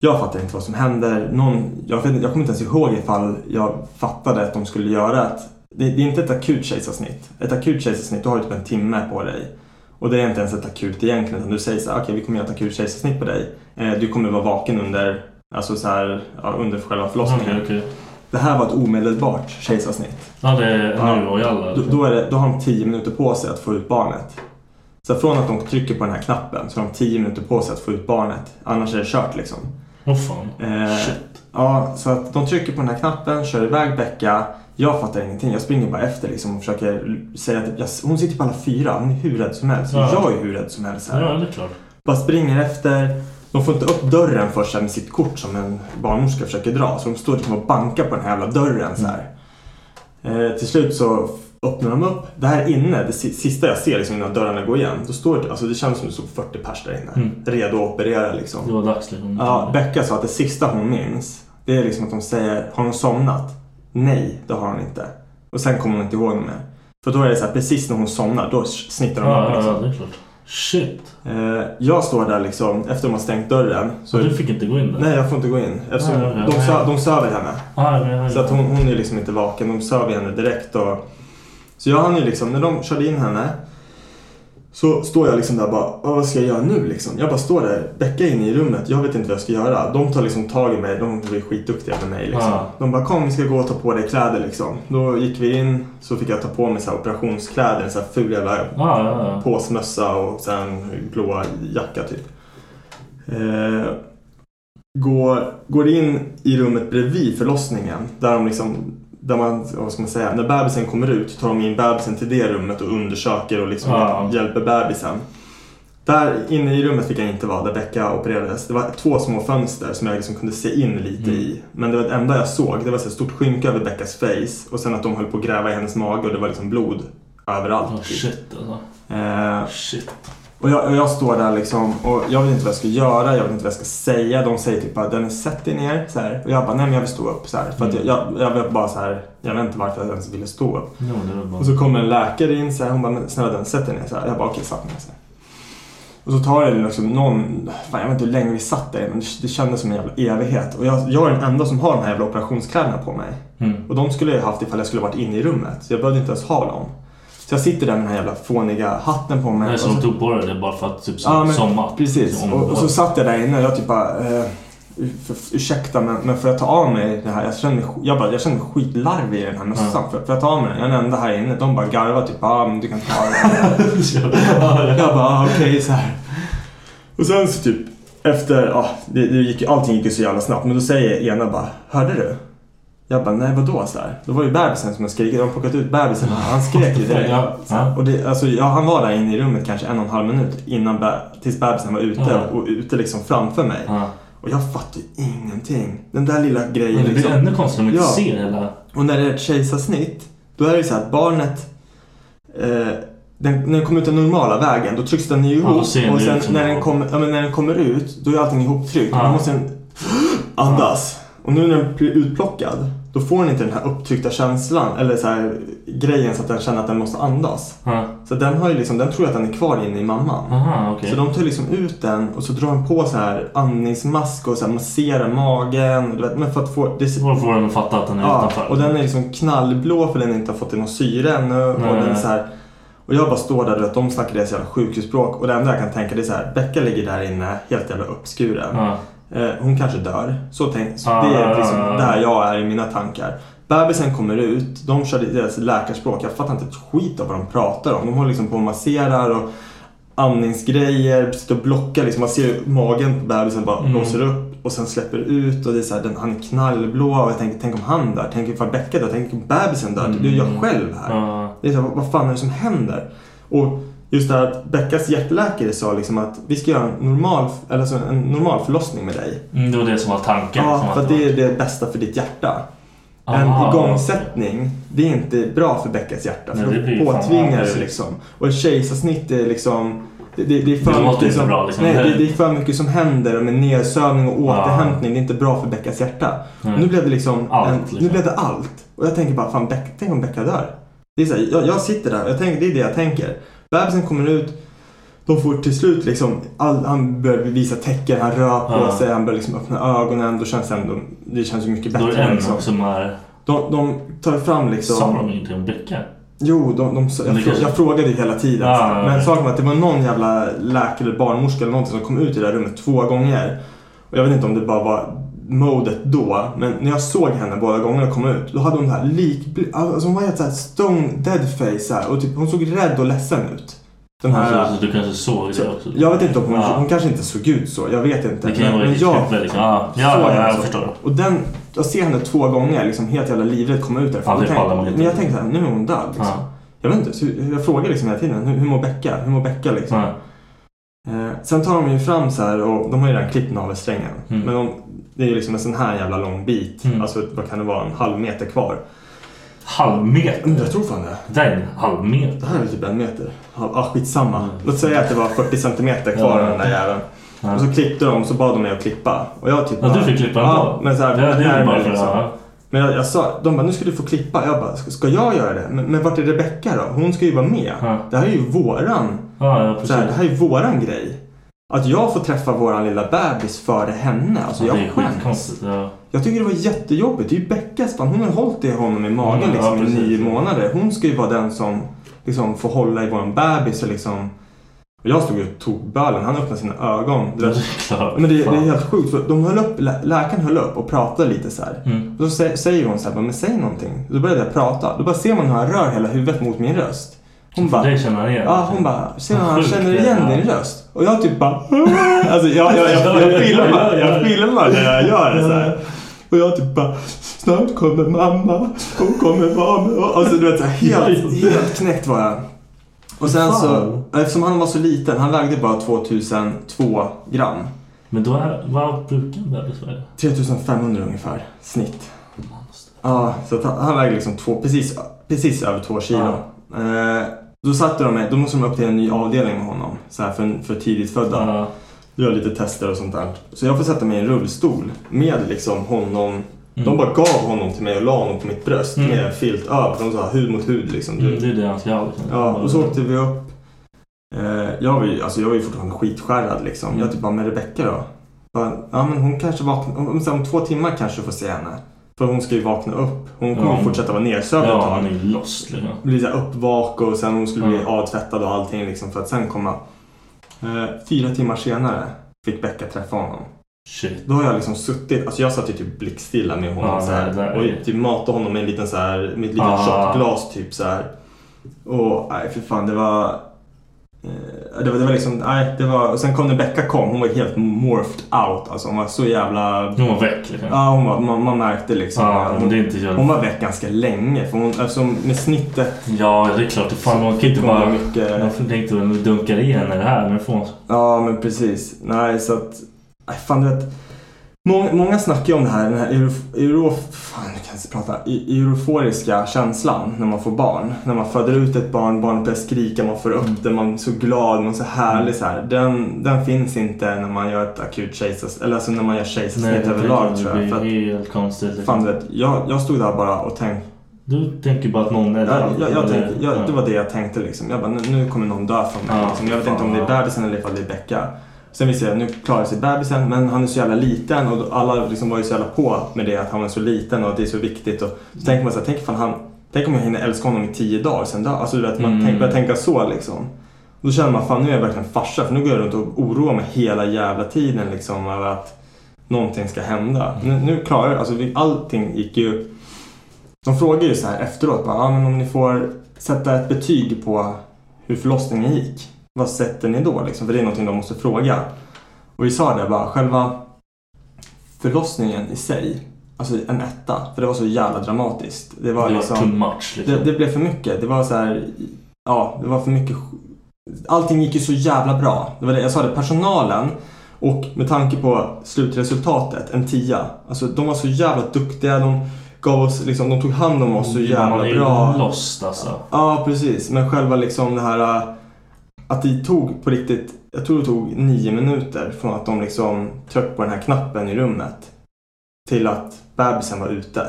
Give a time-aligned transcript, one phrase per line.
[0.00, 1.30] Jag fattar inte vad som händer.
[1.32, 5.26] Någon, jag, vet, jag kommer inte ens ihåg ifall jag fattade att de skulle göra
[5.26, 5.40] ett...
[5.74, 7.30] Det, det är inte ett akut kejsarsnitt.
[7.40, 9.56] Ett akut kejsarsnitt, du har ju typ en timme på dig.
[9.98, 11.38] Och det är inte ens ett akut egentligen.
[11.38, 13.54] Utan du säger så här, okej vi kommer göra ett akut kejsarsnitt på dig.
[13.76, 17.60] Eh, du kommer vara vaken under, alltså så här, ja, under själva förlossningen.
[17.62, 17.92] Okej, okej.
[18.36, 20.32] Det här var ett omedelbart kejsarsnitt.
[20.40, 21.74] Ja, det är nu och jalla.
[21.74, 24.40] Då, då, är det, då har de 10 minuter på sig att få ut barnet.
[25.06, 27.62] Så från att de trycker på den här knappen så har de 10 minuter på
[27.62, 28.54] sig att få ut barnet.
[28.64, 29.58] Annars är det kört liksom.
[30.04, 30.72] Åh fan.
[30.72, 31.42] Eh, Shit.
[31.52, 34.46] ja, så att de trycker på den här knappen, kör iväg Becka.
[34.76, 35.52] Jag fattar ingenting.
[35.52, 38.98] Jag springer bara efter liksom och försöker säga att jag, hon sitter på alla fyra.
[38.98, 39.92] Hon är hur rädd som helst.
[39.92, 40.10] Ja.
[40.12, 41.22] Jag är hur rädd som helst här.
[41.22, 41.70] Ja, det är klart.
[42.04, 43.22] Bara springer efter.
[43.56, 46.98] De får inte upp dörren först med sitt kort som en barnmorska försöker dra.
[46.98, 49.30] Så de står liksom och bankar på den här jävla dörren så här.
[50.22, 51.30] Eh, till slut så
[51.62, 52.26] öppnar de upp.
[52.36, 54.96] Det här inne, det si- sista jag ser liksom innan dörrarna går igen.
[55.06, 57.12] Då står det, alltså det känns som det stod 40 pers där inne.
[57.16, 57.30] Mm.
[57.46, 58.60] Redo att operera liksom.
[58.66, 59.36] Det var dags liksom.
[59.40, 62.84] Ja, Becka sa att det sista hon minns, det är liksom att de säger Har
[62.84, 63.52] hon somnat?
[63.92, 65.06] Nej, det har hon inte.
[65.52, 66.60] Och sen kommer hon inte ihåg mer.
[67.04, 69.56] För då är det så här, precis när hon somnar, då snittar de Ja, upp
[69.84, 69.84] liksom.
[70.00, 70.06] ja.
[70.46, 71.00] Shit.
[71.24, 73.90] Eh, jag står där liksom, efter de har stängt dörren.
[74.04, 75.00] Så du fick inte gå in där?
[75.00, 75.80] Nej, jag får inte gå in.
[75.92, 76.28] Eftersom ja.
[76.28, 77.52] de, sö- de söver henne.
[77.74, 79.68] Ah, ja, ja, Så att hon, hon är liksom inte vaken.
[79.68, 80.74] De söver henne direkt.
[80.74, 81.10] Och...
[81.78, 83.48] Så jag hann ju liksom, när de körde in henne.
[84.76, 87.12] Så står jag liksom där och bara, "Åh, vad ska jag göra nu liksom?
[87.18, 88.88] Jag bara står där, Becka inne i rummet.
[88.88, 89.92] Jag vet inte vad jag ska göra.
[89.92, 90.98] De tar liksom tag i mig.
[90.98, 92.50] De blir skitduktiga med mig liksom.
[92.50, 92.66] Ja.
[92.78, 94.76] De bara, kom vi ska gå och ta på dig kläder liksom.
[94.88, 95.86] Då gick vi in.
[96.00, 97.80] Så fick jag ta på mig så här operationskläder.
[97.82, 99.40] En så här ful jävla Ja, ja, ja.
[99.44, 102.28] påsmössa och sen blåa jacka typ.
[103.26, 103.86] Eh,
[104.98, 107.98] går, går in i rummet bredvid förlossningen.
[108.18, 108.76] Där de liksom,
[109.26, 112.28] där man, vad ska man säga, när bebisen kommer ut tar de in bebisen till
[112.28, 114.30] det rummet och undersöker och liksom Ja.
[114.32, 115.18] hjälper bebisen.
[116.04, 118.66] Där inne i rummet fick jag inte vara, där Becka opererades.
[118.66, 121.34] Det var två små fönster som jag liksom kunde se in lite Mm.
[121.40, 121.62] i.
[121.72, 122.78] Men det var det enda jag såg.
[122.84, 125.44] Det var ett stort skynke över Beckas face och sen att de höll på att
[125.44, 127.02] gräva i hennes mage och det var liksom blod
[127.46, 127.92] överallt.
[127.92, 128.78] Oh, shit alltså.
[129.14, 130.10] Eh, Shit.
[130.60, 133.36] Och jag, och jag står där liksom och jag vet inte vad jag ska göra,
[133.36, 134.42] jag vet inte vad jag ska säga.
[134.42, 136.06] De säger typ bara Dennis sätt dig ner.
[136.08, 136.42] Så här.
[136.44, 137.48] Och jag bara nej men jag vill stå upp.
[137.48, 137.70] Så här.
[137.70, 140.46] För att jag, jag, vet bara så här, jag vet inte varför jag ens ville
[140.46, 141.00] stå upp.
[141.00, 141.60] Var bara...
[141.60, 144.06] Och så kommer en läkare in så här, hon bara snälla Dennis sätt dig ner.
[144.08, 144.26] Så här.
[144.26, 145.18] Jag bara okej, satt mig så här.
[146.24, 149.08] Och så tar det liksom någon, fan jag vet inte hur länge vi satt där
[149.08, 150.74] men det, det kändes som en jävla evighet.
[150.78, 153.32] Och jag, jag är den enda som har de här jävla operationskläderna på mig.
[153.58, 153.76] Mm.
[153.88, 155.84] Och de skulle jag haft ifall jag skulle varit inne i rummet.
[155.84, 156.84] Så jag behövde inte ens ha dem.
[157.48, 159.68] Så jag sitter där med den här jävla fåniga hatten på mig.
[159.68, 161.90] Nej, så de tog på dig det bara för att typ Ja, men somma?
[161.96, 162.42] Precis.
[162.42, 164.18] Om- Och, och så satt jag där inne och jag typ bara...
[164.18, 164.44] Eh,
[165.52, 167.44] ursäkta men, men får jag ta av mig det här?
[167.44, 169.86] Jag känner mig, jag bara, jag känner mig skitlarvig i den här mössan.
[169.94, 170.02] Ja.
[170.10, 170.78] Får, får jag ta av mig den?
[170.78, 171.56] Jag är den enda här inne.
[171.56, 172.36] De bara garvar typ.
[172.40, 173.52] Ja ah, men du kan ta den.
[174.60, 176.10] ja, jag bara ah, okej så här.
[177.18, 177.76] Och sen så typ
[178.22, 180.64] efter, ja, det, det gick, allting gick ju så jävla snabbt.
[180.64, 182.36] Men då säger ena bara, hörde du?
[183.08, 183.86] Jag bara, nej vadå?
[183.86, 184.18] Så här.
[184.24, 185.32] Då var ju bebisen som jag skrek.
[185.32, 186.28] De har plockat ut bebisen.
[186.28, 187.30] Han skrek ju direkt.
[187.30, 187.76] Ja, Så.
[187.96, 190.26] Och det, alltså, ja, han var där inne i rummet kanske en och en halv
[190.26, 192.40] minut innan be- tills bebisen var ute Ja.
[192.58, 193.78] och ute liksom framför mig.
[193.86, 194.02] Ja.
[194.40, 196.00] Och jag fattar ju ingenting.
[196.12, 197.32] Den där lilla grejen Men det blir liksom.
[197.32, 198.68] ännu konstigare om man inte ser hela...
[198.94, 200.24] Och när det är ett kejsarsnitt,
[200.56, 201.66] då är det så här att barnet
[202.60, 202.68] eh,
[203.38, 205.76] den, när den kommer ut den normala vägen, då trycks den ju ihop.
[205.76, 206.18] och sen
[206.50, 209.12] när den, kommer, ja, men när den kommer ut, då är allting ihoptryckt.
[209.16, 209.22] Ja.
[209.22, 209.70] Då måste den
[210.54, 211.20] andas.
[211.46, 215.16] Och nu när den blir utplockad, då får den inte den här upptryckta känslan, eller
[215.16, 215.52] så här
[215.86, 217.78] grejen så att den känner att den måste andas.
[217.84, 218.04] Ja.
[218.28, 220.52] Så den har ju liksom, den tror att den är kvar inne i mamman.
[220.52, 221.10] Aha, okej.
[221.10, 224.58] Så de tar liksom ut den och så drar de på så här andningsmask och
[224.58, 226.22] så här masserar magen.
[226.22, 226.96] Vet, men för att få...
[226.98, 228.70] Det, den att fatta att den är Ja, utanför.
[228.70, 231.62] och den är liksom knallblå för den inte har fått någon syre ännu.
[231.64, 231.92] Och, Nej.
[231.94, 232.46] den är så här,
[233.06, 235.36] och jag bara står där och de snackar deras jävla sjukhusspråk.
[235.40, 237.90] Och det enda jag kan tänka det är så här, Becka ligger där inne helt
[237.90, 238.76] jävla uppskuren.
[238.76, 238.96] Ja.
[239.30, 240.34] Eh, hon kanske dör.
[240.50, 243.34] Så, tänk, så Ah, det är ja, liksom där jag är i mina tankar.
[243.68, 246.24] Bebisen kommer ut, de kör deras läkarspråk.
[246.24, 248.06] Jag fattar inte ett skit av vad de pratar om.
[248.06, 249.50] De håller liksom på och masserar och
[250.14, 252.04] andningsgrejer, sitter och blockar.
[252.04, 252.20] Liksom.
[252.20, 253.92] Man ser magen på bebisen bara Mm.
[253.92, 255.66] blåser upp och sen släpper ut.
[255.66, 258.14] Och det är så här, den, han är knallblå och jag tänker, tänk om han
[258.14, 258.30] dör?
[258.32, 259.08] Tänk ifall Becka dör?
[259.12, 260.14] Tänk om bebisen dör?
[260.22, 261.16] Det är jag själv här.
[261.38, 261.48] Mm.
[261.62, 263.08] Det är så här, vad, vad fan är det som händer?
[263.48, 263.78] Och
[264.10, 267.80] just det här att Beckas hjärtläkare sa liksom att vi ska göra en normal, eller
[267.80, 269.40] alltså en normal förlossning med dig.
[269.54, 270.64] Mm, det var det som var tanken.
[270.64, 272.62] Ja, för att det är det bästa för ditt hjärta.
[273.28, 276.52] En Aha, igångsättning, det är inte bra för Beckas hjärta.
[276.54, 277.76] Nej, För det blir då påtvingar ja, precis.
[277.76, 278.06] liksom.
[278.38, 280.06] Och ett kejsarsnitt är liksom...
[280.36, 281.84] Det, det, det är för Det mycket som, bra, liksom.
[281.84, 282.14] Nej, det, Nej.
[282.18, 284.62] det är för mycket som händer med nedsövning och Ja.
[284.62, 285.12] återhämtning.
[285.12, 286.34] Det är inte bra för Beckas hjärta.
[286.62, 286.74] Nej.
[286.78, 287.46] Nu blev det liksom...
[287.50, 287.98] Allt, en, liksom.
[287.98, 288.70] Nu blev det allt.
[288.96, 290.70] Och jag tänker bara, fan, Beck, tänk om Becka dör.
[291.16, 292.94] Det är så här, jag, jag sitter där och jag tänker, det är det jag
[292.94, 293.36] tänker.
[293.70, 294.62] Bebisen kommer ut.
[295.26, 298.96] De får till slut liksom, all, han börjar visa tecken, han rör på Ja.
[298.98, 300.38] sig, han börjar liksom öppna ögonen.
[300.38, 302.22] Då känns det ändå, det känns ju mycket Då är bättre.
[302.28, 302.60] det liksom.
[302.60, 303.16] som är...
[303.44, 304.96] De, de tar fram liksom...
[304.96, 305.96] Sa de inte om Becka?
[306.38, 308.68] Jo, de, de, jag, frå- jag frågade hela tiden.
[308.68, 309.02] Ja, här.
[309.02, 312.06] ja, men saken var att det var någon jävla läkare eller barnmorska eller någonting som
[312.06, 313.58] kom ut i det där rummet två gånger.
[314.10, 316.48] Och jag vet inte om det bara var modet då.
[316.56, 318.52] Men när jag såg henne båda gångerna komma ut.
[318.52, 319.48] Då hade hon det här lik...
[319.72, 323.06] Alltså hon var helt såhär stone dead face här, Och typ, hon såg rädd och
[323.06, 323.76] ledsen ut.
[324.22, 324.52] Den här...
[324.52, 325.90] Alltså, så du kanske såg så, det också?
[325.96, 326.74] jag vet inte om hon, Ja.
[326.76, 327.88] hon kanske inte såg ut så.
[327.92, 328.48] Jag vet inte.
[328.48, 329.60] Det kan ju vara riktigt klippigt, liksom.
[329.60, 330.62] Ja, ja, såg ja, jag så.
[330.62, 330.94] förstår.
[331.02, 331.38] Och den,
[331.74, 334.32] jag ser henne två gånger liksom helt jävla livrädd komma ut därifrån.
[334.32, 334.96] Aldrig Jag pallar man inte.
[334.98, 336.26] Men jag tänkte nu är hon död liksom.
[336.26, 336.52] Ja.
[336.80, 339.16] Jag vet inte, så jag frågar liksom hela tiden, hur, hur mår Becka?
[339.16, 339.98] Hur mår Becka liksom?
[339.98, 340.08] Ja.
[341.08, 344.10] Eh, sen tar de ju fram så här och de har ju redan klippt navelsträngen.
[344.28, 344.42] Mm.
[344.42, 344.68] Men de,
[345.16, 346.84] det är ju liksom en sån här jävla lång bit.
[346.84, 347.02] Mm.
[347.02, 348.76] Alltså vad kan det vara, en halv meter kvar.
[349.64, 350.44] Halvmeter?
[350.44, 351.16] Mm, jag tror fan det.
[351.26, 352.40] Det där är en halvmeter.
[352.40, 353.30] Det här är typ en meter.
[353.56, 354.48] Ja, ah, skitsamma.
[354.66, 356.44] Låt säga att det var 40 centimeter kvar Mm.
[356.46, 356.52] Ja.
[356.52, 357.00] av den där jäveln.
[357.40, 357.54] Ja.
[357.54, 359.26] Och så klippte de, så bad de mig att klippa.
[359.40, 361.66] Och jag typ Ja, du fick klippa den Ja, men så här, Det- det är
[361.66, 362.28] bara för- liksom.
[362.70, 364.42] Men jag, jag sa, de bara, nu ska du få klippa.
[364.46, 365.66] Jag bara, ska, jag göra det?
[365.70, 366.82] Men, men vart är Rebecka då?
[367.02, 367.72] Hon ska ju vara med.
[367.82, 367.98] Ja.
[368.10, 369.88] Det här är ju våran, Ja, ja precis.
[369.88, 371.15] så här, det här är våran grej.
[371.74, 374.40] Att jag får träffa våran lilla bebis före henne.
[374.48, 374.90] Alltså Ja, jag
[375.22, 375.52] skäms.
[375.64, 375.90] Ja.
[376.10, 377.30] Jag tycker det var jättejobbigt.
[377.30, 378.08] Det är ju Beckas fan.
[378.08, 379.98] Hon har hållit i honom i magen Mm, ja, liksom, i precis.
[379.98, 380.70] nio månader.
[380.72, 381.80] Hon ska ju vara den som
[382.24, 384.30] liksom, får hålla i våran bebis och liksom...
[385.04, 386.24] Och jag stod ju och tog bölen.
[386.24, 387.28] Han öppnade sina ögon.
[387.38, 387.46] Ja,
[387.88, 388.18] det är.
[388.18, 389.10] Men det, det är helt sjukt.
[389.10, 391.82] För de höll upp, lä- läkaren höll upp och pratade lite så här.
[391.86, 392.16] Mm.
[392.18, 393.92] Då sä- säger hon så här, men säg någonting.
[394.10, 394.98] Då började jag prata.
[394.98, 397.16] Då bara ser man hur han rör hela huvudet mot min röst.
[397.56, 398.42] Hon bara, dig känner han igen.
[398.44, 400.36] ja, hon bara, ser han känner igen ja.
[400.36, 400.88] din röst?
[400.92, 401.54] Och jag typ bara,
[402.30, 405.78] alltså jag, jag, jag, jag, filmar, jag filmar när jag gör det så här.
[406.28, 410.16] Och jag typ bara, snart kommer mamma, hon kommer vara med oss.
[410.16, 412.40] Alltså du vet, så helt, helt knäckt var jag.
[413.18, 417.56] Och sen så, eftersom han var så liten, han vägde bara 2002 gram.
[418.08, 420.02] Men då är, vad brukar en bebis väga?
[420.16, 422.10] 3500 ungefär, snitt.
[423.02, 426.34] Ja, så han, han väger liksom två, precis, precis över två kilo.
[426.76, 427.22] Eh,
[427.68, 429.90] då satte de mig, då måste de upp till en ny avdelning med honom.
[430.08, 431.46] Så här för, för tidigt födda.
[431.46, 431.68] Ja.
[432.24, 433.32] Gör lite tester och sånt där.
[433.52, 436.42] Så jag får sätta mig i en rullstol med liksom honom.
[436.74, 436.96] De Mm.
[436.96, 439.10] bara gav honom till mig och la honom på mitt bröst Mm.
[439.10, 439.96] med filt över.
[439.98, 441.18] De sa hud mot hud liksom.
[441.18, 442.06] Mm, det är det han ska ha.
[442.06, 442.24] Liksom.
[442.30, 443.42] Ja, och så åkte vi upp.
[444.36, 446.88] Eh, jag, var ju, alltså jag var ju fortfarande skitskärrad liksom.
[446.88, 447.00] Mm.
[447.00, 448.04] Jag typ bara, med Rebecka då?
[448.54, 451.48] Bara, ja men hon kanske vaknar, om, om, om två timmar kanske du får se
[451.48, 451.78] henne.
[452.18, 453.28] För hon ska ju vakna upp.
[453.38, 453.80] Hon kommer Ja.
[453.84, 454.90] fortsätta vara nedsövd ett Ja, tag.
[454.90, 455.90] han är ju lost liksom.
[456.02, 457.88] Bli så här uppvak och sen hon skulle bli Ja.
[457.90, 459.74] avtvättad och allting liksom för att sen komma.
[460.62, 462.02] Eh, fyra timmar senare
[462.46, 463.40] fick Becka träffa honom.
[463.88, 464.26] Shit.
[464.26, 467.12] Då har jag liksom suttit, alltså jag satt ju typ blickstilla med honom Ja, så
[467.12, 469.60] här, där är- och typ matade honom med en liten så här, med ett litet
[469.60, 470.12] Ah.
[470.12, 471.04] shotglas typ så här.
[471.86, 473.40] Och nej för fan det var
[474.84, 477.20] det var, det var liksom, nej, det var, och sen kom när Becka kom, hon
[477.20, 478.68] var helt morphed out.
[478.70, 479.90] Alltså hon var så jävla...
[479.90, 480.68] Hon var väck liksom.
[480.70, 482.24] Ja, hon var, man, man märkte liksom.
[482.24, 484.46] Ja, hon, det är inte så- hon var väck ganska länge.
[484.46, 485.92] För hon, eftersom med snittet...
[486.18, 486.92] Ja, det är klart.
[486.92, 487.88] Fan, man kan inte bara...
[487.88, 490.28] mycket- Man tänkte nu dunkar i henne det här.
[490.28, 490.66] Men får...
[490.88, 491.94] Ja, men precis.
[492.02, 492.74] Nej, så att...
[493.46, 493.84] Fan du vet.
[494.68, 497.88] Många, många snackar ju om det här, den här euro, euro, fan, jag kan inte
[497.88, 500.94] prata, E- euforiska känslan när man får barn.
[501.04, 503.96] När man föder ut ett barn, barnet börjar skrika, man får upp det, man är
[503.96, 505.62] så glad, man är så härlig så här.
[505.70, 509.24] Den, den finns inte när man gör ett akut kejsarsnitt, eller alltså när man gör
[509.24, 510.58] kejsarsnitt överlag tror jag.
[510.64, 511.68] Det För att, helt konstigt.
[511.68, 511.84] liksom.
[511.84, 513.86] fan du vet, jag, jag stod där bara och tänkte,
[514.24, 515.60] Du tänker bara att någon är där.
[515.60, 516.60] jag, jag eller- tänkte, jag, ja.
[516.66, 517.70] det var det jag tänkte liksom.
[517.70, 519.22] Jag bara, nu, nu kommer någon dö från mig.
[519.22, 519.48] Ja, liksom.
[519.48, 521.28] Jag vet inte om det är fan, bebisen eller ifall det är Becka.
[521.78, 525.06] Sen visste jag, nu klarar sig bebisen men han är så jävla liten och alla
[525.06, 527.36] liksom var ju så jävla på med det att han var så liten och att
[527.36, 528.02] det är så viktigt.
[528.02, 529.32] Och så tänker man så här, tänk, fan han,
[529.72, 531.50] tänk om jag hinner älska honom i tio dagar sen dör.
[531.56, 532.38] Alltså du vet, man Mm.
[532.38, 533.46] börjar tänka så liksom.
[534.00, 536.18] Då känner man, fan nu är jag verkligen farsa för nu går jag runt och
[536.22, 538.82] oroar mig hela jävla tiden liksom över att
[539.28, 540.36] någonting ska hända.
[540.44, 542.74] Nu, nu klarar jag alltså vi- allting gick ju
[543.64, 547.24] de frågar ju så här efteråt, bara, ah, men om ni får sätta ett betyg
[547.24, 547.54] på
[548.06, 550.22] hur förlossningen gick, vad sätter ni då?
[550.26, 550.46] Liksom?
[550.46, 551.60] För det är någonting de måste fråga.
[552.36, 553.60] Och vi sa det bara, själva
[554.80, 558.72] förlossningen i sig, alltså en etta, för det var så jävla dramatiskt.
[558.82, 560.14] Det var, Det var liksom, too much liksom.
[560.14, 561.00] det, det blev för mycket.
[561.00, 561.64] Det var så här,
[562.28, 563.16] ja, det var för mycket.
[564.08, 565.52] Allting gick ju så jävla bra.
[565.60, 566.88] Det var det jag sa det, personalen
[567.38, 570.26] och med tanke på slutresultatet, en tia.
[570.48, 571.98] Alltså de var så jävla duktiga.
[571.98, 572.20] De
[572.60, 575.12] gav oss, liksom, de tog hand om oss så Man jävla är bra.
[575.12, 575.88] ju lost alltså.
[576.10, 576.90] Ja, precis.
[576.90, 578.35] Men själva liksom det här
[579.08, 583.10] att det tog på riktigt, jag tror det tog nio minuter från att de liksom
[583.28, 584.92] tryckte på den här knappen i rummet
[585.68, 587.26] till att bebisen var ute.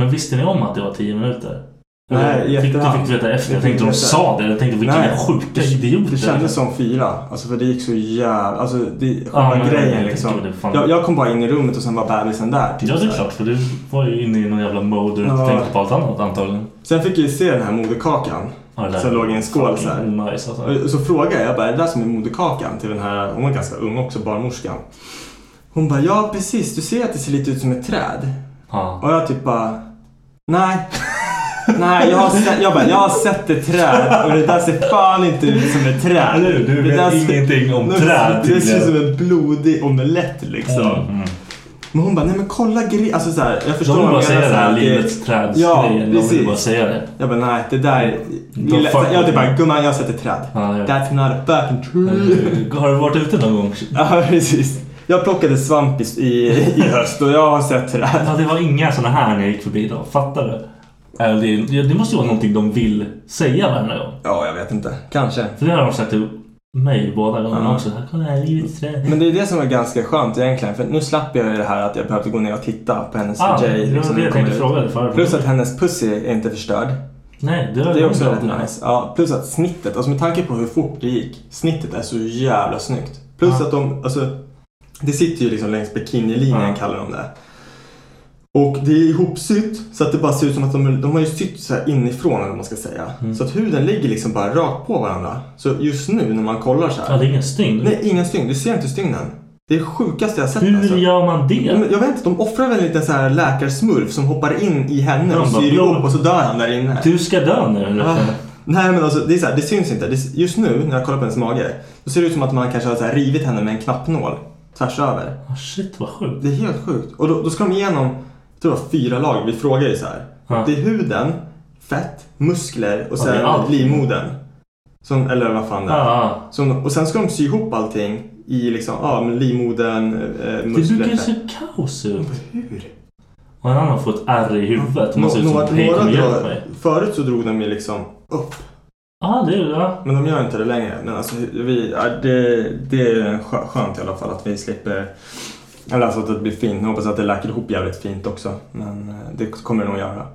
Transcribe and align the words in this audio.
Men 0.00 0.10
visste 0.10 0.36
ni 0.36 0.44
om 0.44 0.62
att 0.62 0.74
det 0.74 0.80
var 0.80 0.92
10 0.94 1.14
minuter? 1.14 1.62
Nej, 2.10 2.54
i 2.54 2.60
fick, 2.60 2.72
du 2.72 2.80
fick 2.80 3.14
veta 3.14 3.32
efter. 3.32 3.52
Jag 3.52 3.56
Jag 3.56 3.62
tänkte 3.62 3.84
de 3.84 3.92
sa 3.92 4.38
det. 4.40 4.48
Jag 4.48 4.58
tänkte 4.58 4.78
vilka 4.78 4.98
Nej, 4.98 5.18
sjuka 5.26 5.62
idioter. 5.62 6.10
Det 6.10 6.16
kändes 6.18 6.54
som 6.54 6.74
fyra. 6.74 7.06
Alltså 7.30 7.48
för 7.48 7.56
det 7.56 7.64
gick 7.64 7.82
så 7.82 7.94
jävla... 7.94 8.36
Alltså 8.56 8.76
det, 8.76 9.06
Ja, 9.06 9.50
själva 9.50 9.56
men 9.64 9.68
grejen 9.68 9.98
jag 10.02 10.06
liksom. 10.06 10.30
Jag, 10.74 10.90
jag 10.90 11.04
kom 11.04 11.16
bara 11.16 11.30
in 11.32 11.42
i 11.42 11.48
rummet 11.48 11.76
och 11.76 11.82
sen 11.82 11.94
var 11.94 12.24
bebisen 12.24 12.50
där. 12.50 12.78
typ 12.78 12.88
Ja, 12.88 12.96
det 12.96 13.04
är 13.06 13.10
klart. 13.10 13.32
För 13.32 13.44
du 13.44 13.56
var 13.90 14.06
ju 14.06 14.24
inne 14.24 14.38
i 14.38 14.48
någon 14.48 14.58
jävla 14.60 14.80
mode 14.80 15.22
och 15.22 15.28
Ja. 15.40 15.48
tänkte 15.48 15.72
på 15.72 15.78
allt 15.78 15.92
annat 15.92 16.20
antagligen. 16.20 16.66
Sen 16.82 17.02
fick 17.02 17.12
jag 17.18 17.26
ju 17.26 17.28
se 17.28 17.50
den 17.50 17.62
här 17.62 17.72
moderkakan. 17.72 18.42
Som 19.00 19.12
låg 19.12 19.30
i 19.30 19.34
en 19.34 19.42
skål 19.42 19.78
så 19.78 19.88
här. 19.88 20.04
Nice, 20.04 20.50
alltså. 20.50 20.88
Så 20.88 20.98
frågade 21.04 21.34
jag, 21.40 21.48
jag 21.48 21.56
bara, 21.56 21.68
är 21.68 21.72
det 21.72 21.78
där 21.78 21.86
som 21.86 22.02
är 22.02 22.06
moderkakan 22.06 22.78
till 22.80 22.88
den 22.88 22.98
här, 22.98 23.32
hon 23.34 23.42
var 23.42 23.50
ganska 23.50 23.76
ung 23.76 23.98
också, 23.98 24.18
barnmorskan. 24.18 24.76
Hon 25.72 25.88
bara, 25.88 26.00
ja 26.00 26.30
precis, 26.32 26.74
du 26.74 26.82
ser 26.82 27.04
att 27.04 27.12
det 27.12 27.18
ser 27.18 27.32
lite 27.32 27.50
ut 27.50 27.60
som 27.60 27.72
ett 27.72 27.86
träd. 27.86 28.32
Ja. 28.70 29.00
Och 29.02 29.12
jag 29.12 29.26
typ 29.26 29.44
bara, 29.44 29.82
nej. 30.46 30.76
Nej, 31.78 32.10
jag 32.10 32.18
har, 32.18 32.30
sett, 32.30 32.62
jag, 32.62 32.74
bara, 32.74 32.88
jag 32.88 32.96
har 32.96 33.08
sett 33.08 33.50
ett 33.50 33.66
träd 33.66 34.24
och 34.24 34.32
det 34.32 34.46
där 34.46 34.60
ser 34.60 34.90
fan 34.90 35.24
inte 35.24 35.46
ut 35.46 35.72
som 35.72 35.86
ett 35.86 36.02
träd. 36.02 36.34
Eller? 36.34 36.52
Du 36.52 36.82
Det 36.82 36.82
vet 36.82 36.96
där 36.96 37.34
ingenting 37.34 37.74
om 37.74 37.90
träd, 37.90 38.40
Det 38.44 38.60
ser 38.60 38.76
ut 38.76 38.82
som 38.82 38.96
en 38.96 39.16
blodig 39.16 39.84
omelett 39.84 40.42
liksom. 40.42 40.86
Mm, 40.86 41.08
mm. 41.08 41.28
Men 41.96 42.04
hon 42.04 42.14
bara, 42.14 42.26
nej 42.26 42.36
men 42.36 42.46
kolla 42.46 42.82
gre... 42.82 43.14
Alltså 43.14 43.32
så 43.32 43.40
här, 43.40 43.62
jag 43.66 43.76
förstår 43.76 43.94
De 43.96 44.02
vill 44.02 44.10
bara 44.10 44.22
säga 44.22 44.40
det 44.40 44.54
här 44.54 44.72
livets 44.72 45.24
träds 45.24 45.58
Ja, 45.58 45.88
grejen. 45.88 46.14
De 46.14 46.28
vill 46.28 46.46
bara 46.46 46.56
säga 46.56 46.86
det. 46.86 47.02
Jag 47.18 47.28
bara, 47.28 47.38
nej 47.38 47.64
det 47.70 47.78
där... 47.78 48.18
Då 48.54 48.76
Lilla, 48.76 48.90
jag 49.12 49.26
typ 49.26 49.34
bara, 49.34 49.52
gumman 49.52 49.84
jag 49.84 49.90
ett 49.90 50.22
träd. 50.22 50.46
Ja, 50.54 50.78
ja. 50.78 50.84
That's 50.84 51.14
not 51.14 51.32
a 51.32 51.36
fucking 51.46 51.92
tree. 51.92 52.80
Har 52.80 52.88
du 52.88 52.94
varit 52.94 53.16
ute 53.16 53.38
någon 53.38 53.56
gång? 53.56 53.74
Ja, 53.94 54.22
precis. 54.28 54.80
Jag 55.06 55.24
plockade 55.24 55.56
svamp 55.56 56.00
i, 56.00 56.22
i, 56.76 56.80
höst 56.80 57.22
och 57.22 57.30
jag 57.30 57.50
har 57.50 57.62
sett 57.62 57.92
träd. 57.92 58.08
Ja, 58.26 58.36
det 58.38 58.44
var 58.44 58.62
inga 58.62 58.92
såna 58.92 59.08
här 59.08 59.34
när 59.34 59.40
jag 59.40 59.50
gick 59.50 59.62
förbi 59.62 59.88
då. 59.88 60.04
Fattar 60.10 60.44
du? 60.44 60.68
Det, 61.18 61.82
det 61.82 61.94
måste 61.94 62.14
ju 62.14 62.16
vara 62.16 62.26
någonting 62.26 62.52
de 62.54 62.72
vill 62.72 63.04
säga 63.26 63.68
varenda 63.68 63.98
gång. 63.98 64.12
Ja, 64.22 64.46
jag 64.46 64.54
vet 64.54 64.70
inte. 64.70 64.94
Kanske. 65.12 65.46
För 65.58 65.66
det 65.66 65.72
har 65.72 65.84
de 65.84 65.92
sagt 65.92 66.10
till 66.10 66.28
mig 66.76 67.12
båda 67.16 67.42
gångerna 67.42 67.74
också. 67.74 67.90
Kolla 68.10 68.24
här, 68.24 68.44
livets 68.46 68.80
träd. 68.80 69.06
Men 69.10 69.18
det 69.18 69.26
är 69.28 69.32
det 69.32 69.46
som 69.46 69.58
är 69.60 69.64
ganska 69.66 70.02
skönt 70.04 70.38
egentligen. 70.38 70.74
För 70.74 70.84
nu 70.84 71.00
slapp 71.00 71.36
jag 71.36 71.46
ju 71.46 71.56
det 71.56 71.64
här 71.64 71.82
att 71.82 71.96
jag 71.96 72.06
behövde 72.06 72.30
gå 72.30 72.38
ner 72.38 72.54
och 72.54 72.62
titta 72.62 73.04
på 73.12 73.18
hennes 73.18 73.40
Ah, 73.40 73.58
var 73.60 73.68
liksom, 73.68 74.16
det 74.16 74.22
jag 74.22 74.32
tänkte 74.32 74.54
fråga 74.54 74.80
dig 74.80 74.88
förut. 74.90 75.14
Plus 75.14 75.34
att 75.34 75.44
hennes 75.44 75.78
pussy 75.78 76.14
är 76.14 76.32
inte 76.32 76.50
förstörd. 76.50 76.88
Nej, 77.40 77.72
det, 77.74 77.84
Det 77.84 78.00
är 78.00 78.06
också 78.06 78.24
rätt 78.24 78.42
nice. 78.42 78.80
Ja, 78.82 79.12
plus 79.16 79.32
att 79.32 79.46
snittet, 79.46 79.96
alltså 79.96 80.10
med 80.10 80.18
tanke 80.20 80.42
på 80.42 80.54
hur 80.54 80.66
fort 80.66 80.98
det 81.00 81.06
gick. 81.08 81.44
Snittet 81.50 81.94
är 81.94 82.02
så 82.02 82.16
jävla 82.18 82.78
snyggt. 82.78 83.20
Plus 83.38 83.54
Ja. 83.60 83.64
att 83.66 83.70
de, 83.70 84.04
alltså. 84.04 84.20
Det 85.00 85.12
sitter 85.12 85.44
ju 85.44 85.50
liksom 85.50 85.70
längs 85.70 85.94
bikinilinjen 85.94 86.60
Ja. 86.68 86.74
kallar 86.78 86.96
de 86.96 87.12
det. 87.12 87.24
Och 88.56 88.76
det 88.84 88.92
är 88.92 89.08
ihopsytt 89.10 89.80
så 89.92 90.04
att 90.04 90.12
det 90.12 90.18
bara 90.18 90.32
ser 90.32 90.46
ut 90.46 90.54
som 90.54 90.64
att 90.64 90.72
de, 90.72 91.00
de 91.00 91.12
har 91.12 91.20
ju 91.20 91.26
sytt 91.26 91.60
så 91.60 91.74
här 91.74 91.88
inifrån 91.88 92.36
eller 92.36 92.48
vad 92.48 92.56
man 92.56 92.64
ska 92.64 92.76
säga. 92.76 93.12
Mm. 93.20 93.34
Så 93.34 93.44
att 93.44 93.56
huden 93.56 93.86
ligger 93.86 94.08
liksom 94.08 94.32
bara 94.32 94.54
rakt 94.54 94.86
på 94.86 94.98
varandra. 94.98 95.40
Så 95.56 95.74
just 95.80 96.08
nu 96.08 96.34
när 96.34 96.42
man 96.42 96.58
kollar 96.60 96.88
så 96.88 97.02
här. 97.02 97.12
Ja, 97.12 97.18
det 97.18 97.24
är 97.24 97.28
ingen 97.28 97.42
stygn. 97.42 97.80
Nej, 97.84 97.98
ingen 98.02 98.24
stygn. 98.26 98.48
Du 98.48 98.54
ser 98.54 98.74
inte 98.74 98.88
stygnen. 98.88 99.20
Det 99.68 99.74
är 99.74 99.78
det 99.78 99.84
sjukaste 99.84 100.40
jag 100.40 100.50
sett 100.50 100.62
Hur 100.62 100.78
alltså. 100.78 100.96
gör 100.96 101.26
man 101.26 101.40
Ja, 101.40 101.46
det? 101.48 101.92
Jag 101.92 102.00
vet 102.00 102.08
inte, 102.08 102.24
de 102.24 102.40
offrar 102.40 102.68
väl 102.68 102.78
en 102.78 102.84
liten 102.84 103.02
så 103.02 103.12
här 103.12 103.30
läkarsmurf 103.30 104.12
som 104.12 104.24
hoppar 104.24 104.62
in 104.62 104.88
i 104.90 105.00
henne 105.00 105.34
De 105.34 105.40
och 105.40 105.48
syr 105.48 105.72
ihop 105.72 106.04
och 106.04 106.10
så 106.12 106.18
dör 106.18 106.42
han 106.42 106.58
där 106.58 106.72
inne. 106.80 106.98
Du 107.04 107.18
ska 107.18 107.40
dö 107.40 107.72
nu. 107.72 107.84
eller? 107.84 108.04
Ah. 108.04 108.16
Nej 108.64 108.92
men 108.92 109.04
alltså 109.04 109.18
det 109.18 109.34
är 109.34 109.38
så 109.38 109.46
här, 109.46 109.56
det 109.56 109.62
syns 109.62 109.92
inte. 109.92 110.06
Det, 110.08 110.34
just 110.34 110.56
nu 110.56 110.84
när 110.88 110.96
jag 110.96 111.04
kollar 111.06 111.18
på 111.18 111.24
hennes 111.24 111.36
mage. 111.38 111.74
Då 112.04 112.10
ser 112.10 112.20
det 112.20 112.26
ut 112.26 112.32
som 112.32 112.42
att 112.42 112.54
man 112.54 112.72
kanske 112.72 112.88
har 112.88 112.96
så 112.96 113.04
här 113.04 113.14
rivit 113.14 113.44
henne 113.44 113.62
med 113.62 113.74
en 113.74 113.80
knappnål. 113.80 114.32
Tvärs 114.78 114.98
över. 114.98 115.34
Ah, 115.48 115.56
shit 115.56 115.94
vad 115.98 116.08
sjukt. 116.08 116.42
Det 116.42 116.48
är 116.48 116.52
helt 116.52 116.84
sjukt. 116.86 117.14
Och 117.16 117.28
då, 117.28 117.42
då 117.42 117.50
ska 117.50 117.64
de 117.64 117.72
igenom, 117.72 118.08
jag 118.56 118.62
tror 118.62 118.72
det 118.72 118.78
var 118.78 118.88
fyra 118.88 119.18
lag. 119.18 119.46
Vi 119.46 119.52
frågar 119.52 119.88
ju 119.88 119.96
så 119.96 120.06
här. 120.06 120.24
Ja. 120.48 120.62
Det 120.66 120.72
är 120.72 120.76
huden, 120.82 121.32
fett, 121.80 122.26
muskler 122.38 122.98
och 123.10 123.18
Ja, 123.18 123.24
det 123.24 123.32
sen 123.32 123.44
allt. 123.44 123.70
livmodern. 123.70 124.26
Som, 125.04 125.30
eller 125.30 125.52
vad 125.52 125.68
fan 125.68 125.86
det 125.86 125.92
är. 125.92 125.96
Ah, 125.96 126.42
Som, 126.50 126.84
och 126.84 126.92
sen 126.92 127.06
ska 127.06 127.18
de 127.22 127.28
sy 127.28 127.44
ihop 127.44 127.74
allting 127.74 128.22
i 128.46 128.70
liksom, 128.70 128.94
ja 129.02 129.20
men 129.20 129.38
livmodern, 129.38 130.14
eh, 130.14 130.46
det 130.46 130.66
muskler. 130.66 130.96
brukar 130.98 131.16
fett. 131.16 131.20
se 131.26 131.34
kaos 131.76 132.06
ut. 132.06 132.26
Hur? 132.52 132.82
Och 133.60 133.70
en 133.70 133.76
annan 133.76 134.02
får 134.04 134.14
ett 134.14 134.22
ärr 134.26 134.56
i 134.56 134.66
huvudet. 134.66 135.16
Man 135.16 135.30
ser 135.30 135.38
ut 135.38 135.44
som 135.44 135.52
några, 135.54 135.70
några 135.70 136.04
drar, 136.04 136.42
mig. 136.42 136.62
förut 136.80 137.14
så 137.14 137.22
drog 137.22 137.44
de 137.44 137.62
ju 137.62 137.68
liksom 137.68 138.00
upp. 138.28 138.54
Ja, 139.20 139.44
det 139.48 139.54
är 139.56 139.70
ja. 139.70 140.02
Men 140.04 140.14
de 140.14 140.26
gör 140.26 140.44
inte 140.44 140.58
det 140.58 140.64
längre. 140.64 140.98
Men 141.04 141.14
alltså, 141.14 141.34
vi, 141.52 141.90
ja, 141.90 142.02
det, 142.22 142.62
det 142.90 143.00
är 143.12 143.38
skö- 143.38 143.66
skönt 143.66 143.98
i 143.98 144.00
alla 144.00 144.16
fall 144.16 144.30
att 144.30 144.46
vi 144.46 144.56
slipper... 144.58 145.06
Eller 145.92 146.06
alltså 146.06 146.20
att 146.20 146.26
det 146.26 146.38
blir 146.38 146.52
fint. 146.52 146.82
Jag 146.82 146.88
hoppas 146.88 147.06
att 147.06 147.16
det 147.16 147.22
läker 147.22 147.48
ihop 147.48 147.70
jävligt 147.70 147.96
fint 147.96 148.26
också. 148.26 148.54
Men 148.72 149.08
eh, 149.08 149.36
det 149.36 149.46
kommer 149.46 149.84
det 149.84 149.90
nog 149.90 149.98
göra. 149.98 150.26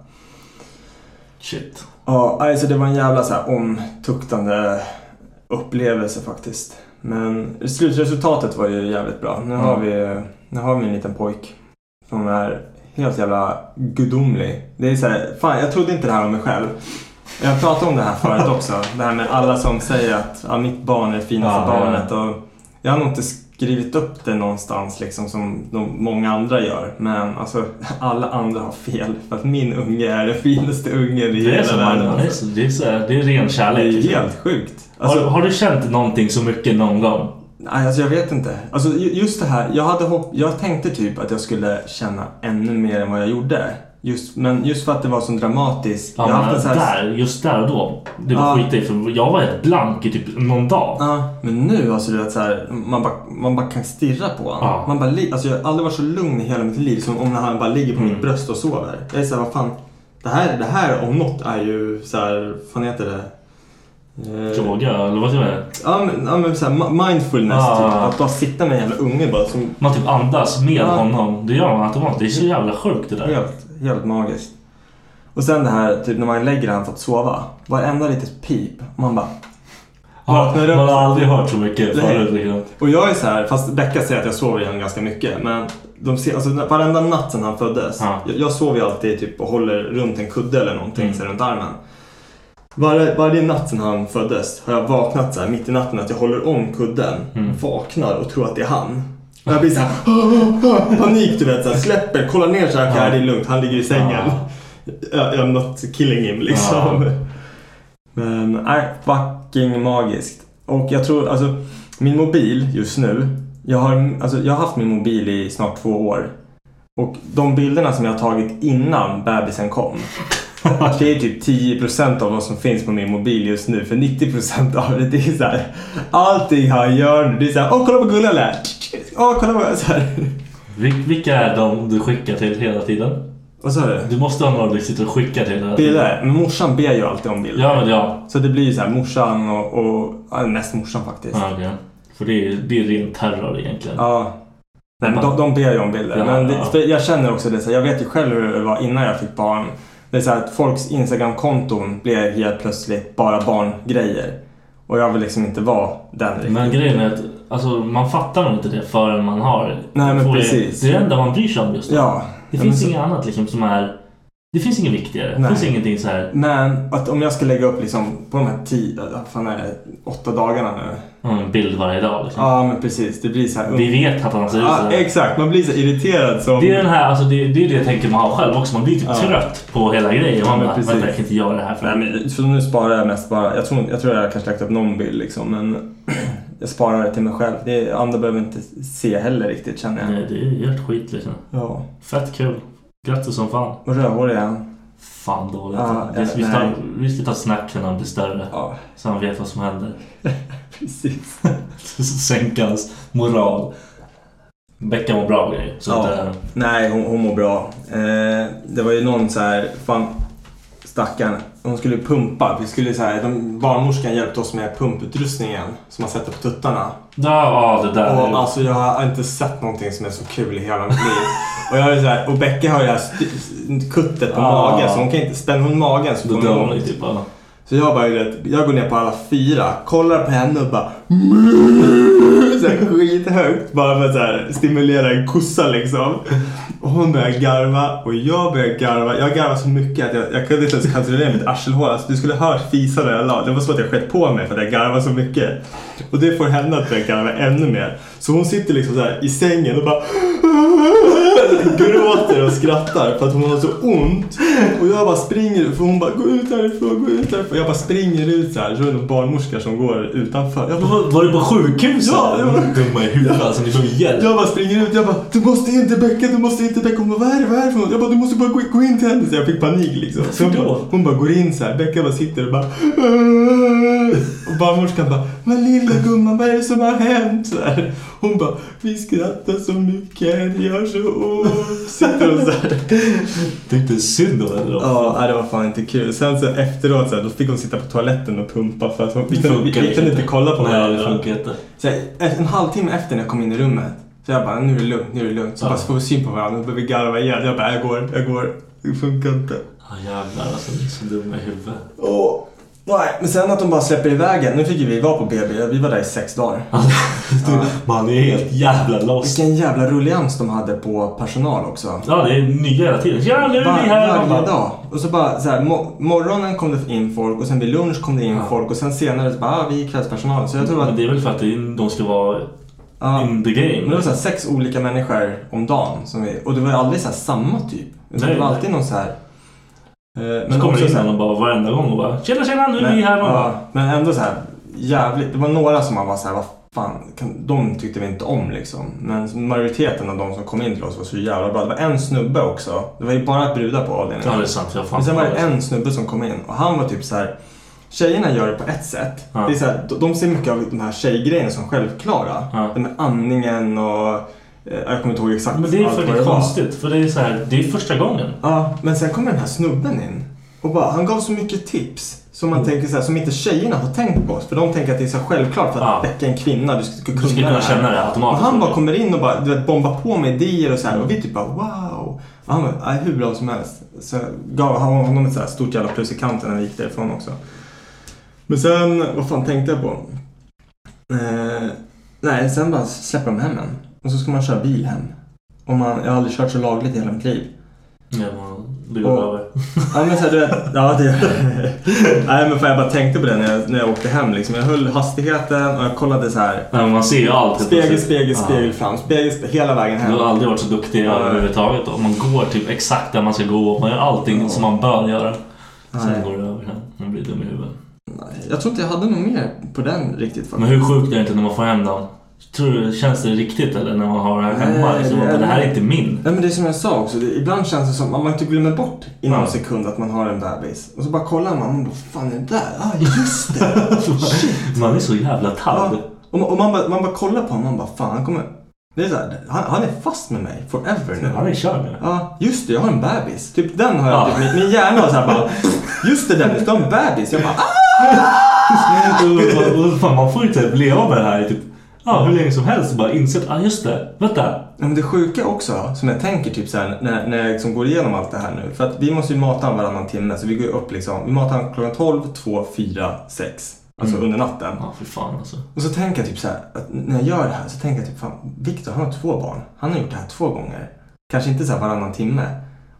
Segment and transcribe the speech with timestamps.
[1.40, 1.86] Shit.
[2.06, 4.82] Ja, alltså det var en jävla så här omtuktande
[5.48, 6.78] upplevelse faktiskt.
[7.02, 9.44] Men slutresultatet var ju jävligt bra.
[9.46, 11.56] Nu, har, vi, nu har vi en liten pojk
[12.10, 12.62] som är
[12.96, 14.62] helt jävla gudomlig.
[14.78, 16.68] Det är så här, fan jag trodde inte det här om mig själv.
[17.44, 18.74] Jag pratade om det här förut också.
[18.98, 21.80] Det här med alla som säger att ja, mitt barn är det finaste ja.
[21.80, 22.12] barnet.
[22.12, 22.50] Och
[22.82, 23.22] jag har nog inte
[23.62, 26.94] skrivit upp det någonstans liksom som de, många andra gör.
[26.98, 27.66] Men alltså
[28.00, 29.14] alla andra har fel.
[29.30, 32.06] För att min unge är den finaste ungen i Det hela världen.
[32.06, 32.46] det är, Alltså.
[32.46, 33.80] så- det, är så det är ren Det kärlek.
[33.86, 34.14] är liksom.
[34.14, 34.74] helt sjukt.
[34.98, 37.28] Alltså, har, har du känt någonting så mycket någon gång?
[37.58, 38.56] Nej, alltså jag vet inte.
[38.72, 42.24] Alltså ju- just det här, jag, hade hopp, jag tänkte typ att jag skulle känna
[42.42, 43.66] ännu mer än vad jag gjorde.
[44.04, 46.14] Just, men just för att det var så dramatiskt.
[46.18, 48.02] Ja, jag har haft en så här, där, just där och då.
[48.18, 48.68] Det var Ja.
[48.70, 50.98] skit för jag var helt blank i typ någon dag.
[51.00, 54.44] Ja, men nu alltså du vet så här, man bara, man bara kan stirra på
[54.44, 54.60] honom.
[54.62, 54.84] Ja.
[54.88, 57.34] Man bara, alltså jag har aldrig varit så lugn i hela mitt liv som om
[57.34, 58.10] när han bara ligger på Mm.
[58.14, 58.96] mitt bröst och sover.
[59.14, 59.72] Jag är såhär, vad fan.
[60.24, 63.22] Det här, det här om något är ju så här, fan heter det?
[64.26, 65.64] Eh, Yoga, eller vad säger jag?
[65.94, 67.76] Ja men, ja, men så här, mi- mindfulness Ja.
[67.78, 68.14] typ.
[68.14, 70.86] Att bara sitta med en jävla unge bara som Man typ andas med Ja.
[70.86, 71.48] honom.
[71.48, 72.20] Det gör man automatiskt.
[72.20, 73.28] Det är så jävla sjukt det där.
[73.28, 74.52] Helt, helt magiskt.
[75.34, 77.44] Och sen det här, typ när man lägger han för att sova.
[77.68, 78.82] Varenda litet pip.
[78.96, 79.28] Man bara...
[80.26, 80.76] Ja, vaknar upp.
[80.76, 82.34] man har aldrig hört så mycket förut.
[82.34, 82.64] Liksom.
[82.80, 85.44] Och jag är så här, fast Becka säger att jag sover igen ganska mycket.
[85.44, 85.68] Men
[86.00, 87.98] de ser, alltså, varenda natt sedan han föddes.
[88.02, 88.20] Ja.
[88.26, 91.18] Jag, jag sover ju alltid typ och håller runt en kudde eller någonting Mm.
[91.18, 91.74] så runt armen.
[92.76, 96.10] Varje, varje natt sedan han föddes har jag vaknat så här, mitt i natten att
[96.10, 97.14] jag håller om kudden.
[97.36, 97.52] Mm.
[97.62, 99.04] Vaknar och tror att det är han.
[99.44, 101.64] Och jag blir så här, panik du vet.
[101.64, 102.96] Så här, släpper, kollar ner så här, Ja.
[103.06, 103.10] ja.
[103.10, 104.32] det är lugnt, han ligger i sängen.
[105.12, 107.12] Jag I'm not killing him liksom.
[108.14, 110.42] Men nej, fucking magiskt.
[110.66, 111.56] Och jag tror, alltså
[111.98, 113.28] min mobil just nu.
[113.66, 116.30] Jag har, alltså, jag har haft min mobil i snart två år.
[117.02, 119.98] Och de bilderna som jag har tagit innan bebisen kom.
[121.00, 123.86] Det är typ 10% av vad som finns på min mobil just nu.
[123.86, 125.64] För 90% av det, det är så här.
[126.12, 127.70] Allting han gör nu, det är så här.
[127.74, 128.56] Åh kolla vad gullig han är.
[129.18, 129.78] Åh kolla vad...
[129.78, 130.02] Så här.
[130.78, 133.34] Vil- Vilka är de du skickar till hela tiden?
[133.64, 134.00] Vad sa du?
[134.10, 135.76] Du måste ha några du sitter och skickar till hela tiden.
[135.76, 136.22] Bilder?
[136.24, 137.64] Men morsan ber ju alltid om bilder.
[137.64, 138.26] Ja, men ja.
[138.28, 141.36] Så det blir ju så här morsan och, och ja, mest morsan faktiskt.
[141.42, 141.70] ja okej.
[142.18, 143.98] För det är, det är ren terror egentligen.
[143.98, 144.38] Ja.
[145.02, 146.18] Nej, men de, de ber ju om bilder.
[146.18, 146.66] Ja, men det, ja.
[146.66, 149.04] för jag känner också det, så här, jag vet ju själv hur det var innan
[149.04, 149.66] jag fick barn.
[150.12, 154.40] Det är så här att folks Instagram-konton blev helt plötsligt bara barngrejer.
[154.88, 156.52] Och jag vill liksom inte vara den riktigt.
[156.52, 160.34] Men grejen är att alltså, man fattar nog inte det förrän man har Nej, men
[160.34, 160.82] precis.
[160.82, 161.98] Det är det enda man bryr sig om just nu.
[161.98, 162.22] Ja.
[162.52, 163.96] Det finns så- inget annat liksom som är...
[164.54, 165.32] Det finns inget viktigare.
[165.34, 165.50] Det Nej.
[165.50, 166.30] finns ingenting så här...
[166.34, 169.58] Men att om jag ska lägga upp liksom på de här tio, vad fan är
[169.58, 171.30] det, åtta dagarna nu.
[171.30, 172.44] En bild varje dag liksom.
[172.44, 173.72] Ja men precis, det blir så här.
[173.72, 174.92] Vi vet att han ut Ja, så här.
[174.92, 176.60] exakt, man blir så irriterad som...
[176.62, 178.74] Det är den här, alltså det, det är det jag tänker man har själv också.
[178.74, 179.16] Man blir typ Ja.
[179.16, 180.40] trött på hela grejen.
[180.40, 182.42] Ja, Man men bara, vänta jag kan inte göra det här för Nej, men, så
[182.42, 185.16] nu sparar jag mest bara, jag tror, jag tror jag kanske lagt upp någon bild
[185.16, 185.96] liksom men
[186.60, 187.56] jag sparar det till mig själv.
[187.66, 190.12] Det, andra behöver inte se heller riktigt känner jag.
[190.12, 190.36] Nej, det
[190.66, 191.32] är helt skit liksom.
[191.52, 191.86] Ja.
[192.02, 192.56] Fett kul.
[193.08, 193.76] Grattis som fan.
[193.86, 194.78] Och rödhårig är han.
[195.00, 195.80] Fan dåligt.
[195.80, 198.48] Ja, det, vi, tar, vi ska ta snack när han blir större.
[198.52, 199.94] Ja, Så han vet vad som händer.
[200.80, 201.40] precis.
[202.28, 203.74] Sänka hans moral.
[204.78, 205.76] Becka mår bra grejer.
[205.80, 206.14] Så Ja.
[206.14, 207.74] eh, Nej, hon, hon mår bra.
[207.92, 210.08] Eh, det var ju någon så här, fan
[210.86, 212.58] stackarn, hon skulle pumpa.
[212.62, 216.92] Vi skulle så här, de, barnmorskan hjälpte oss med pumputrustningen som man sätter på tuttarna.
[217.16, 218.22] ja, ja, det där.
[218.32, 221.14] Och alltså jag har inte sett någonting som är så kul i hela mitt liv.
[221.72, 224.72] Och, jag är så här, och Becka har ju det här kuttet på Ah.
[224.72, 227.00] magen så hon kan inte spänna hon magen så dör hon typ.
[227.66, 228.08] Så jag bara,
[228.44, 230.92] jag går ner på alla fyra, kollar på henne och bara
[232.62, 236.16] så här, skithögt bara för att så här, stimulera en kossa liksom.
[236.82, 239.20] Och hon börjar garva och jag börjar garva.
[239.20, 241.90] Jag garvar så mycket att jag, jag kunde inte ens kontrollera mitt arselhål.
[241.90, 243.46] Alltså, du skulle hört fisa när jag la.
[243.46, 245.50] Det var som att jag skett på mig för att jag garvade så mycket.
[246.12, 247.98] Och det får henne att börja garva ännu mer.
[248.20, 250.04] Så hon sitter liksom så här i sängen och bara
[251.78, 254.38] gråter och skrattar för att hon har så ont.
[254.82, 257.58] Och jag bara springer, för hon bara gå ut härifrån, gå ut härifrån.
[257.58, 260.70] Jag bara springer ut så här, så är det någon barnmorska som går utanför.
[260.70, 262.14] Jag bara, Var, var du på sjukhuset?
[262.14, 263.62] Ja, det var- Dumma i huvudet alltså.
[263.64, 264.24] Ni behöver hjälp.
[264.24, 266.98] jag bara springer ut, jag bara du måste inte bäcka, du måste inte bäcka.
[266.98, 267.92] Hon bara vad är det, vad är det för något?
[267.92, 269.24] Jag bara du måste bara gå, gå in till henne.
[269.30, 270.24] Så jag fick panik liksom.
[270.32, 272.66] Så hon, bara, hon bara går in så här, Becka bara sitter och bara
[274.50, 277.48] och barnmorskan bara men lilla gumman vad är det som har hänt?
[277.48, 277.92] Så här.
[278.20, 281.90] Hon bara vi skrattar så mycket, det gör så ont.
[281.90, 282.78] Sitter och så här.
[283.70, 284.80] Tyckte synd om henne då.
[284.82, 286.14] Ja, det var fan inte kul.
[286.14, 289.14] Sen så efteråt så här, då fick hon sitta på toaletten och pumpa för att
[289.14, 291.04] hon, vi, kunde, vi, vi kunde inte kolla på Nej, det varandra.
[291.04, 291.50] funkar inte.
[291.78, 293.92] Så här, en halvtimme efter när jag kom in i rummet
[294.26, 295.58] så jag bara, nu är det lugnt, nu är det lugnt.
[295.58, 295.70] Så Ja.
[295.70, 297.46] bara får vi syn på varandra, behöver vi garva igen.
[297.46, 298.56] Jag bara, jag går, jag går.
[298.82, 299.54] Det funkar inte.
[299.90, 300.72] Ja jävlar alltså.
[300.72, 301.74] Ni är så dumma i huvudet.
[301.98, 302.44] Åh.
[302.86, 304.58] Nej, men sen att de bara släpper iväg en.
[304.58, 306.62] Nu fick ju vi vara på BB, vi var där i sex dagar.
[307.48, 309.40] Du, Man är helt jävla lost.
[309.40, 312.02] Vilken jävla rullians de hade på personal också.
[312.08, 313.22] Ja, det är nya hela tiden.
[313.24, 314.08] Ja, nu är vi här.
[314.08, 314.72] Varje bara, dag.
[314.92, 318.02] Och så bara så här, mo- morgonen kom det in folk och sen vid lunch
[318.02, 318.42] kom det in Ja.
[318.50, 320.50] folk och sen senare så bara, ah, vi är kvällspersonal.
[320.50, 321.40] Så jag tror Men att det är väl för att
[321.78, 322.38] de ska vara
[323.00, 323.22] Ja.
[323.22, 323.82] in the game.
[323.82, 325.98] Men det var så här sex olika människor om dagen.
[326.06, 327.88] Som vi, och det var aldrig så här samma typ.
[328.10, 328.42] Det var nej.
[328.42, 329.12] alltid någon så här...
[330.18, 332.96] eh, så kommer det in någon bara varenda gång och bara Tjena tjena nu är
[332.96, 333.18] vi här.
[333.18, 334.34] Ja, men ändå så här
[334.76, 335.34] jävligt.
[335.34, 336.46] Det var några som man var så här, vad
[336.76, 338.86] fan, kan, de tyckte vi inte om liksom.
[339.00, 341.62] Men majoriteten av de som kom in till oss var så jävla bra.
[341.62, 342.84] Det var en snubbe också.
[342.98, 344.32] Det var ju bara brudar på avdelningen.
[344.34, 344.68] Ja det är sant.
[344.76, 347.16] Jag Men sen var det en snubbe som kom in och han var typ så
[347.16, 347.36] här.
[347.90, 349.26] Tjejerna gör det på ett sätt.
[349.34, 349.40] Ja.
[349.48, 352.44] Det är så här, de- de ser mycket av de här tjejgrejerna som självklara.
[352.54, 352.70] Ja.
[352.74, 354.20] Det med andningen och...
[354.66, 356.76] eh, Jag kommer inte ihåg exakt Men det är för det är konstigt.
[356.76, 358.30] För det är så här, det är första gången.
[358.42, 360.24] Ja, men sen kommer den här snubben in.
[360.62, 362.18] Och bara, han gav så mycket tips.
[362.32, 362.60] Som Mm.
[362.60, 364.40] man tänker så här, som inte tjejerna har tänkt på.
[364.50, 366.10] För de tänker att det är så självklart för att Ja.
[366.10, 366.78] väcka en kvinna.
[366.78, 368.44] Du ska kunna, Du ska kunna känna det Och automatiskt.
[368.46, 371.02] han bara kommer in och bara, du vet, bombar på med idéer och så här.
[371.02, 372.20] Och vi typ bara wow.
[372.46, 373.82] Och han bara, "Nej, hur bra som helst.
[374.02, 374.18] Så
[374.56, 377.32] gav honom ett så här stort jävla plus i kanten när vi gick därifrån också.
[378.48, 379.90] Men sen, vad fan tänkte jag på?
[381.14, 381.68] Eh,
[382.22, 383.91] nej, sen bara släpper de hem en.
[384.06, 385.02] Och så ska man köra bil hem.
[385.66, 387.48] Och man, jag har aldrig kört så lagligt i hela mitt liv.
[388.10, 389.40] Ja, man, det går Och- över.
[389.96, 391.04] Ja men så här, du vet, ja det
[392.28, 394.56] Nej men för jag bara tänkte på det när jag, när jag åkte hem liksom.
[394.56, 396.64] Jag höll hastigheten och jag kollade så här.
[396.72, 397.62] Men man ser ju allt.
[397.62, 398.04] Spegel, plötsligt.
[398.06, 398.38] spegel, Ja.
[398.44, 398.98] spegel fram.
[398.98, 400.12] Spegel, spegel, hela vägen hem.
[400.12, 401.12] Du har aldrig varit så duktig Ja.
[401.20, 401.88] överhuvudtaget.
[401.88, 403.80] Om man går typ exakt där man ska gå.
[403.80, 405.34] Man gör allting som man bör göra.
[405.92, 406.22] Sen Nej.
[406.24, 406.68] går det över.
[406.98, 407.72] Man blir dum i huvudet.
[408.06, 410.60] Nej, Jag tror inte jag hade något mer på den riktigt faktiskt.
[410.60, 412.08] Men hur sjukt är det inte när man får hem dem?
[412.56, 414.88] Tror du, känns det riktigt eller när man har det här hemma?
[414.92, 416.20] Nej, Liksom, det är- det här är inte min.
[416.24, 417.18] Nej men det är som jag sa också.
[417.18, 419.48] Det, ibland känns det som att man inte glömmer bort i någon Ja.
[419.48, 420.90] sekund att man har en bebis.
[420.98, 421.60] Och så bara kollar man.
[421.74, 422.62] Man bara, fan är det där?
[422.80, 423.98] Ja ah, just det.
[424.20, 424.78] Shit.
[424.78, 425.64] Man är så jävla Ja.
[425.64, 425.98] tadd.
[426.32, 427.64] Och, man- och man, bara, man bara kollar på honom.
[427.66, 428.44] Man bara, fan han kommer...
[428.96, 431.32] Det är så här, han, han är fast med mig forever nu.
[431.36, 431.96] Han är körd nu.
[432.02, 433.54] Ja, just det, jag har en bebis.
[433.54, 434.26] Typ den har jag, Ja.
[434.26, 435.50] typ, min, min hjärna har såhär bara,
[436.10, 437.32] just det Dennis, du har en bebis.
[437.34, 439.24] Jag bara, ah!
[440.06, 441.58] Och man får ju typ leva med det här i typ
[442.04, 444.42] ja, hur länge som helst och bara inse att ah, just det, vänta.
[444.46, 447.86] Ja, Men det sjuka också, som jag tänker typ såhär, när, när jag liksom går
[447.88, 448.74] igenom allt det här nu.
[448.74, 451.26] För att vi måste ju mata honom varannan timme, så vi går ju upp liksom,
[451.26, 453.76] vi matar honom klockan 12, 2, 4, 6.
[454.02, 454.26] Alltså Mm.
[454.26, 454.76] under natten.
[454.80, 455.56] Ja, för fan alltså.
[455.76, 458.00] Och så tänker jag typ så här, att när jag gör det här så tänker
[458.02, 458.32] jag typ fan,
[458.62, 459.62] Viktor han har två barn.
[459.78, 460.90] Han har gjort det här två gånger.
[461.32, 462.42] Kanske inte så här varannan timme.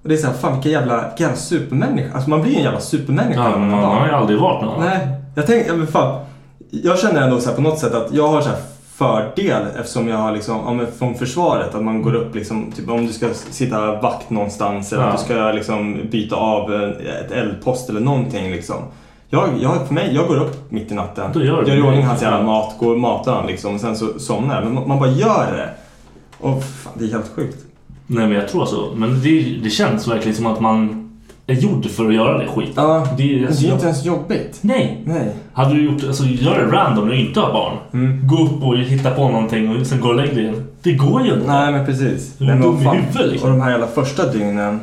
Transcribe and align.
Och 0.04 0.10
det 0.10 0.16
är 0.16 0.18
så 0.18 0.28
här, 0.28 0.34
fan 0.34 0.54
vilka 0.54 0.70
jävla, 0.70 0.96
vilka 1.08 1.24
jävla 1.24 1.38
supermänniska. 1.38 2.14
Alltså 2.14 2.30
man 2.30 2.42
blir 2.42 2.58
en 2.58 2.64
jävla 2.64 2.80
supermänniska 2.80 3.42
Ja, 3.42 3.58
man 3.58 3.70
man 3.70 3.84
har 3.84 4.08
ju 4.08 4.12
aldrig 4.14 4.40
varit 4.40 4.66
någon. 4.66 4.80
Nej, 4.86 5.08
jag 5.36 5.48
tänker, 5.48 5.68
ja, 5.70 5.76
men 5.76 5.88
fan. 5.88 6.26
Jag 6.72 7.00
känner 7.00 7.22
ändå 7.22 7.40
så 7.40 7.50
här 7.50 7.56
på 7.56 7.62
något 7.62 7.80
sätt 7.80 7.94
att 7.94 8.14
jag 8.14 8.28
har 8.28 8.42
så 8.42 8.50
här 8.50 8.58
fördel 9.02 9.62
eftersom 9.80 10.08
jag 10.08 10.18
har 10.18 10.32
liksom, 10.32 10.58
ja, 10.66 10.74
men 10.74 10.88
från 11.00 11.16
försvaret, 11.16 11.76
att 11.76 11.84
man 11.84 12.02
går 12.02 12.16
upp 12.16 12.36
liksom, 12.36 12.72
typ 12.72 12.90
om 12.90 13.06
du 13.08 13.14
ska 13.14 13.30
sitta 13.34 14.02
vakt 14.02 14.30
någonstans 14.30 14.94
eller 14.94 15.04
Ja. 15.04 15.10
att 15.10 15.18
du 15.18 15.24
ska 15.24 15.52
liksom 15.52 16.00
byta 16.12 16.36
av 16.36 16.74
eh, 16.74 16.90
ett 17.26 17.32
eldpost 17.32 17.90
eller 17.90 18.00
någonting 18.00 18.52
liksom. 18.52 18.76
Jag, 19.30 19.50
jag, 19.62 19.88
för 19.88 19.94
mig, 19.94 20.16
jag 20.16 20.28
går 20.28 20.38
upp 20.38 20.72
mitt 20.72 20.92
i 20.92 20.96
natten, 20.96 21.32
gör 21.36 21.66
gör 21.68 21.78
i 21.78 21.82
ordning 21.82 22.04
hans 22.04 22.22
jävla 22.22 22.44
mat, 22.44 22.76
går 22.80 22.94
och 22.94 23.00
matar 23.00 23.36
han 23.36 23.48
liksom 23.48 23.74
och 23.76 23.82
sen 23.82 23.96
så 23.96 24.20
somnar 24.20 24.56
jag. 24.56 24.64
Men 24.64 24.74
man, 24.74 24.88
man 24.88 25.00
bara 25.00 25.10
gör 25.10 25.52
det. 25.58 25.70
Och 26.48 26.64
fan, 26.64 26.94
det 27.00 27.06
är 27.06 27.10
helt 27.12 27.32
sjukt. 27.36 27.58
Nej 28.08 28.28
men 28.28 28.36
jag 28.38 28.48
tror 28.48 28.66
så. 28.66 28.90
Men 28.96 29.22
det, 29.22 29.60
det 29.64 29.70
känns 29.70 30.08
verkligen 30.08 30.36
som 30.36 30.46
att 30.46 30.60
man 30.60 31.01
är 31.48 31.54
gjord 31.54 31.86
för 31.86 32.08
att 32.08 32.14
göra 32.14 32.38
det 32.38 32.48
skit. 32.48 32.70
Ja, 32.76 33.08
Det 33.18 33.24
är, 33.44 33.48
alltså, 33.48 33.62
det 33.62 33.68
är 33.68 33.70
jag- 33.70 33.76
inte 33.76 33.86
ens 33.86 34.06
jobbigt. 34.06 34.60
Nej. 34.62 35.02
Nej. 35.06 35.30
Hade 35.54 35.74
du 35.74 35.86
gjort, 35.86 36.04
alltså 36.08 36.24
gör 36.24 36.58
det 36.66 36.72
random 36.78 37.08
när 37.08 37.16
du 37.16 37.20
inte 37.28 37.40
har 37.40 37.54
barn. 37.54 37.78
Mm. 37.94 38.28
Gå 38.28 38.44
upp 38.44 38.64
och 38.64 38.78
hitta 38.78 39.12
på 39.12 39.30
någonting 39.30 39.76
och 39.80 39.88
sen 39.88 40.02
gå 40.02 40.08
och 40.10 40.16
lägg 40.16 40.36
dig 40.36 40.44
igen. 40.44 40.68
Det 40.82 40.92
går 40.94 41.22
ju 41.26 41.34
inte. 41.34 41.48
Nej 41.48 41.72
men 41.72 41.86
precis. 41.86 42.38
Du 42.38 42.46
är 42.50 42.60
dum 42.62 42.76
i 42.82 42.84
huvudet, 42.84 43.32
liksom. 43.32 43.50
Och 43.52 43.58
de 43.58 43.64
här 43.64 43.72
jävla 43.72 43.88
första 43.88 44.28
dygnen. 44.32 44.80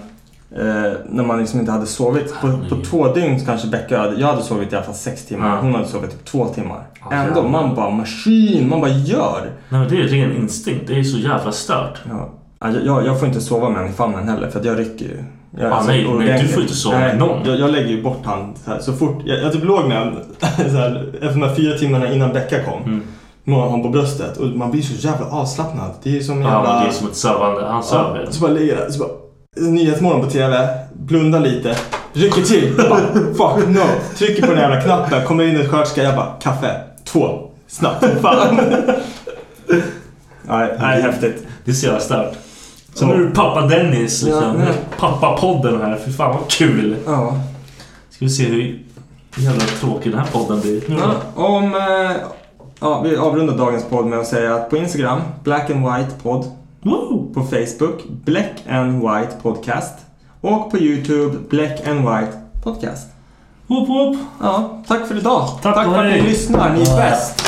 Eh, 0.57 0.93
när 1.11 1.25
man 1.25 1.39
liksom 1.39 1.61
inte 1.61 1.73
hade 1.73 1.87
sovit. 1.87 2.35
På, 2.41 2.59
på 2.69 2.83
två 2.85 3.13
dygn 3.13 3.41
kanske 3.45 3.69
Becka 3.69 3.99
hade, 3.99 4.21
jag 4.21 4.27
hade 4.27 4.43
sovit 4.43 4.73
i 4.73 4.77
alla 4.77 4.85
fall 4.85 4.95
sex 4.95 5.25
timmar. 5.27 5.49
Ja. 5.49 5.59
Hon 5.61 5.75
hade 5.75 5.87
sovit 5.89 6.11
typ 6.11 6.25
två 6.25 6.45
timmar. 6.47 6.83
Ja, 7.01 7.17
Ändå, 7.17 7.35
jävlar. 7.41 7.51
man 7.51 7.75
bara 7.75 7.91
maskin, 7.91 8.69
man 8.69 8.81
bara 8.81 8.91
gör. 8.91 9.41
Nej 9.69 9.81
men 9.81 9.89
det 9.91 9.97
är 10.03 10.09
ren 10.09 10.37
instinkt. 10.37 10.85
Det 10.89 10.99
är 10.99 11.03
så 11.03 11.19
jävla 11.19 11.53
stört. 11.53 11.99
Ja. 12.09 12.29
Ja, 12.61 12.71
Jag, 12.71 12.87
jag, 12.87 13.07
jag 13.07 13.19
får 13.19 13.29
inte 13.29 13.41
sova 13.41 13.69
med 13.69 13.77
honom 13.77 13.91
i 13.93 13.95
famnen 13.95 14.29
heller 14.29 14.49
för 14.51 14.59
att 14.61 14.65
jag 14.67 14.79
rycker 14.79 15.05
ju. 15.05 15.25
Jag, 15.57 15.73
Ah, 15.73 15.83
nej, 15.87 16.09
nej, 16.19 16.43
du 16.43 16.49
får 16.49 16.63
inte 16.63 16.75
sova 16.75 16.99
nej, 16.99 17.09
med 17.09 17.19
någon. 17.19 17.47
Jag, 17.47 17.59
jag 17.61 17.71
lägger 17.71 17.89
ju 17.89 18.03
bort 18.03 18.21
han 18.25 18.55
så, 18.65 18.71
här, 18.71 18.81
så 18.81 18.93
fort. 18.93 19.23
Jag, 19.25 19.43
jag 19.43 19.53
typ 19.53 19.65
låg 19.65 19.89
med 19.89 19.99
honom 19.99 20.17
efter 20.41 21.35
de 21.35 21.43
här 21.43 21.55
fyra 21.55 21.79
timmarna 21.79 22.13
innan 22.13 22.33
Becka 22.33 22.65
kom. 22.65 22.83
Mm. 22.83 23.03
Har 23.47 23.71
han 23.71 23.83
på 23.83 23.89
bröstet 23.89 24.37
och 24.37 24.47
man 24.47 24.71
blir 24.71 24.83
så 24.83 25.09
jävla 25.09 25.27
avslappnad. 25.27 25.91
Det 26.03 26.17
är 26.17 26.21
som 26.21 26.43
Ja, 26.43 26.49
jävla... 26.49 26.73
men 26.73 26.83
det 26.83 26.89
är 26.89 26.93
som 26.93 27.09
ett 27.09 27.17
sövande. 27.17 27.67
Han 27.67 27.83
söver. 27.85 28.23
Ja, 28.25 28.33
så 28.33 28.41
bara 28.41 28.53
ligger 28.53 28.77
där, 28.77 28.91
så 28.91 28.99
bara 28.99 29.09
Nyhetsmorgon 29.57 30.21
på 30.21 30.31
TV, 30.31 30.69
blundar 30.93 31.41
lite, 31.41 31.77
rycker 32.13 32.43
till, 32.43 32.75
jag 32.79 32.89
bara 32.89 33.01
fuck 33.57 33.69
no. 33.69 33.81
Trycker 34.17 34.47
på 34.47 34.53
den 34.53 34.61
jävla 34.61 34.81
knappen, 34.81 35.25
kommer 35.27 35.45
in 35.45 35.57
en 35.57 35.69
sköterska, 35.69 36.03
jag 36.03 36.17
bara 36.17 36.33
kaffe, 36.43 36.81
två, 37.05 37.51
snabbt, 37.69 38.05
fan. 38.23 38.57
nej, 40.43 40.77
nej, 40.81 41.03
häftigt. 41.03 41.47
Det 41.65 41.71
är 41.71 41.75
så 41.75 41.87
jävla 41.87 42.01
stört. 42.01 42.33
Sen 42.99 43.09
Ja. 43.09 43.15
är 43.15 43.19
du 43.19 43.31
pappa 43.31 43.61
Dennis 43.67 44.23
liksom. 44.23 44.43
Ja. 44.67 44.73
Pappa-podden 44.99 45.81
här. 45.83 45.99
Fy 46.05 46.13
fan 46.13 46.37
vad 46.41 46.49
kul. 46.51 46.97
Ja. 47.07 47.35
Ska 48.11 48.25
vi 48.25 48.31
se 48.31 48.45
hur 48.45 48.83
jävla 49.37 49.65
tråkig 49.81 50.13
den 50.13 50.21
här 50.21 50.27
podden 50.33 50.61
blir. 50.61 50.83
Nu? 50.89 50.97
Ja, 50.99 51.43
om, 51.45 51.75
eh, 51.75 52.17
ja, 52.81 53.01
vi 53.01 53.17
avrundar 53.17 53.57
dagens 53.57 53.85
podd 53.85 54.07
med 54.07 54.19
att 54.19 54.27
säga 54.27 54.55
att 54.55 54.71
på 54.71 54.77
Instagram, 54.77 55.21
Black 55.45 55.71
and 55.71 55.81
White 55.87 56.11
podd. 56.23 56.45
Woo! 56.83 57.31
På 57.35 57.43
Facebook, 57.43 58.05
Black 58.25 58.53
and 58.71 58.95
White 59.03 59.33
podcast. 59.43 59.95
Och 60.41 60.71
på 60.71 60.79
YouTube, 60.79 61.39
Black 61.51 61.87
and 61.89 61.99
White 62.01 62.33
podcast. 62.63 63.09
Whoop, 63.67 63.89
whoop. 63.89 64.17
Ja, 64.43 64.83
tack 64.89 65.07
för 65.09 65.17
idag. 65.17 65.49
Tack 65.63 65.75
tack 65.75 65.87
för 65.87 66.05
att 66.05 66.13
ni 66.13 66.21
lyssnar, 66.23 66.75
ni 66.75 66.81
är 66.83 66.97
bäst. 66.97 67.48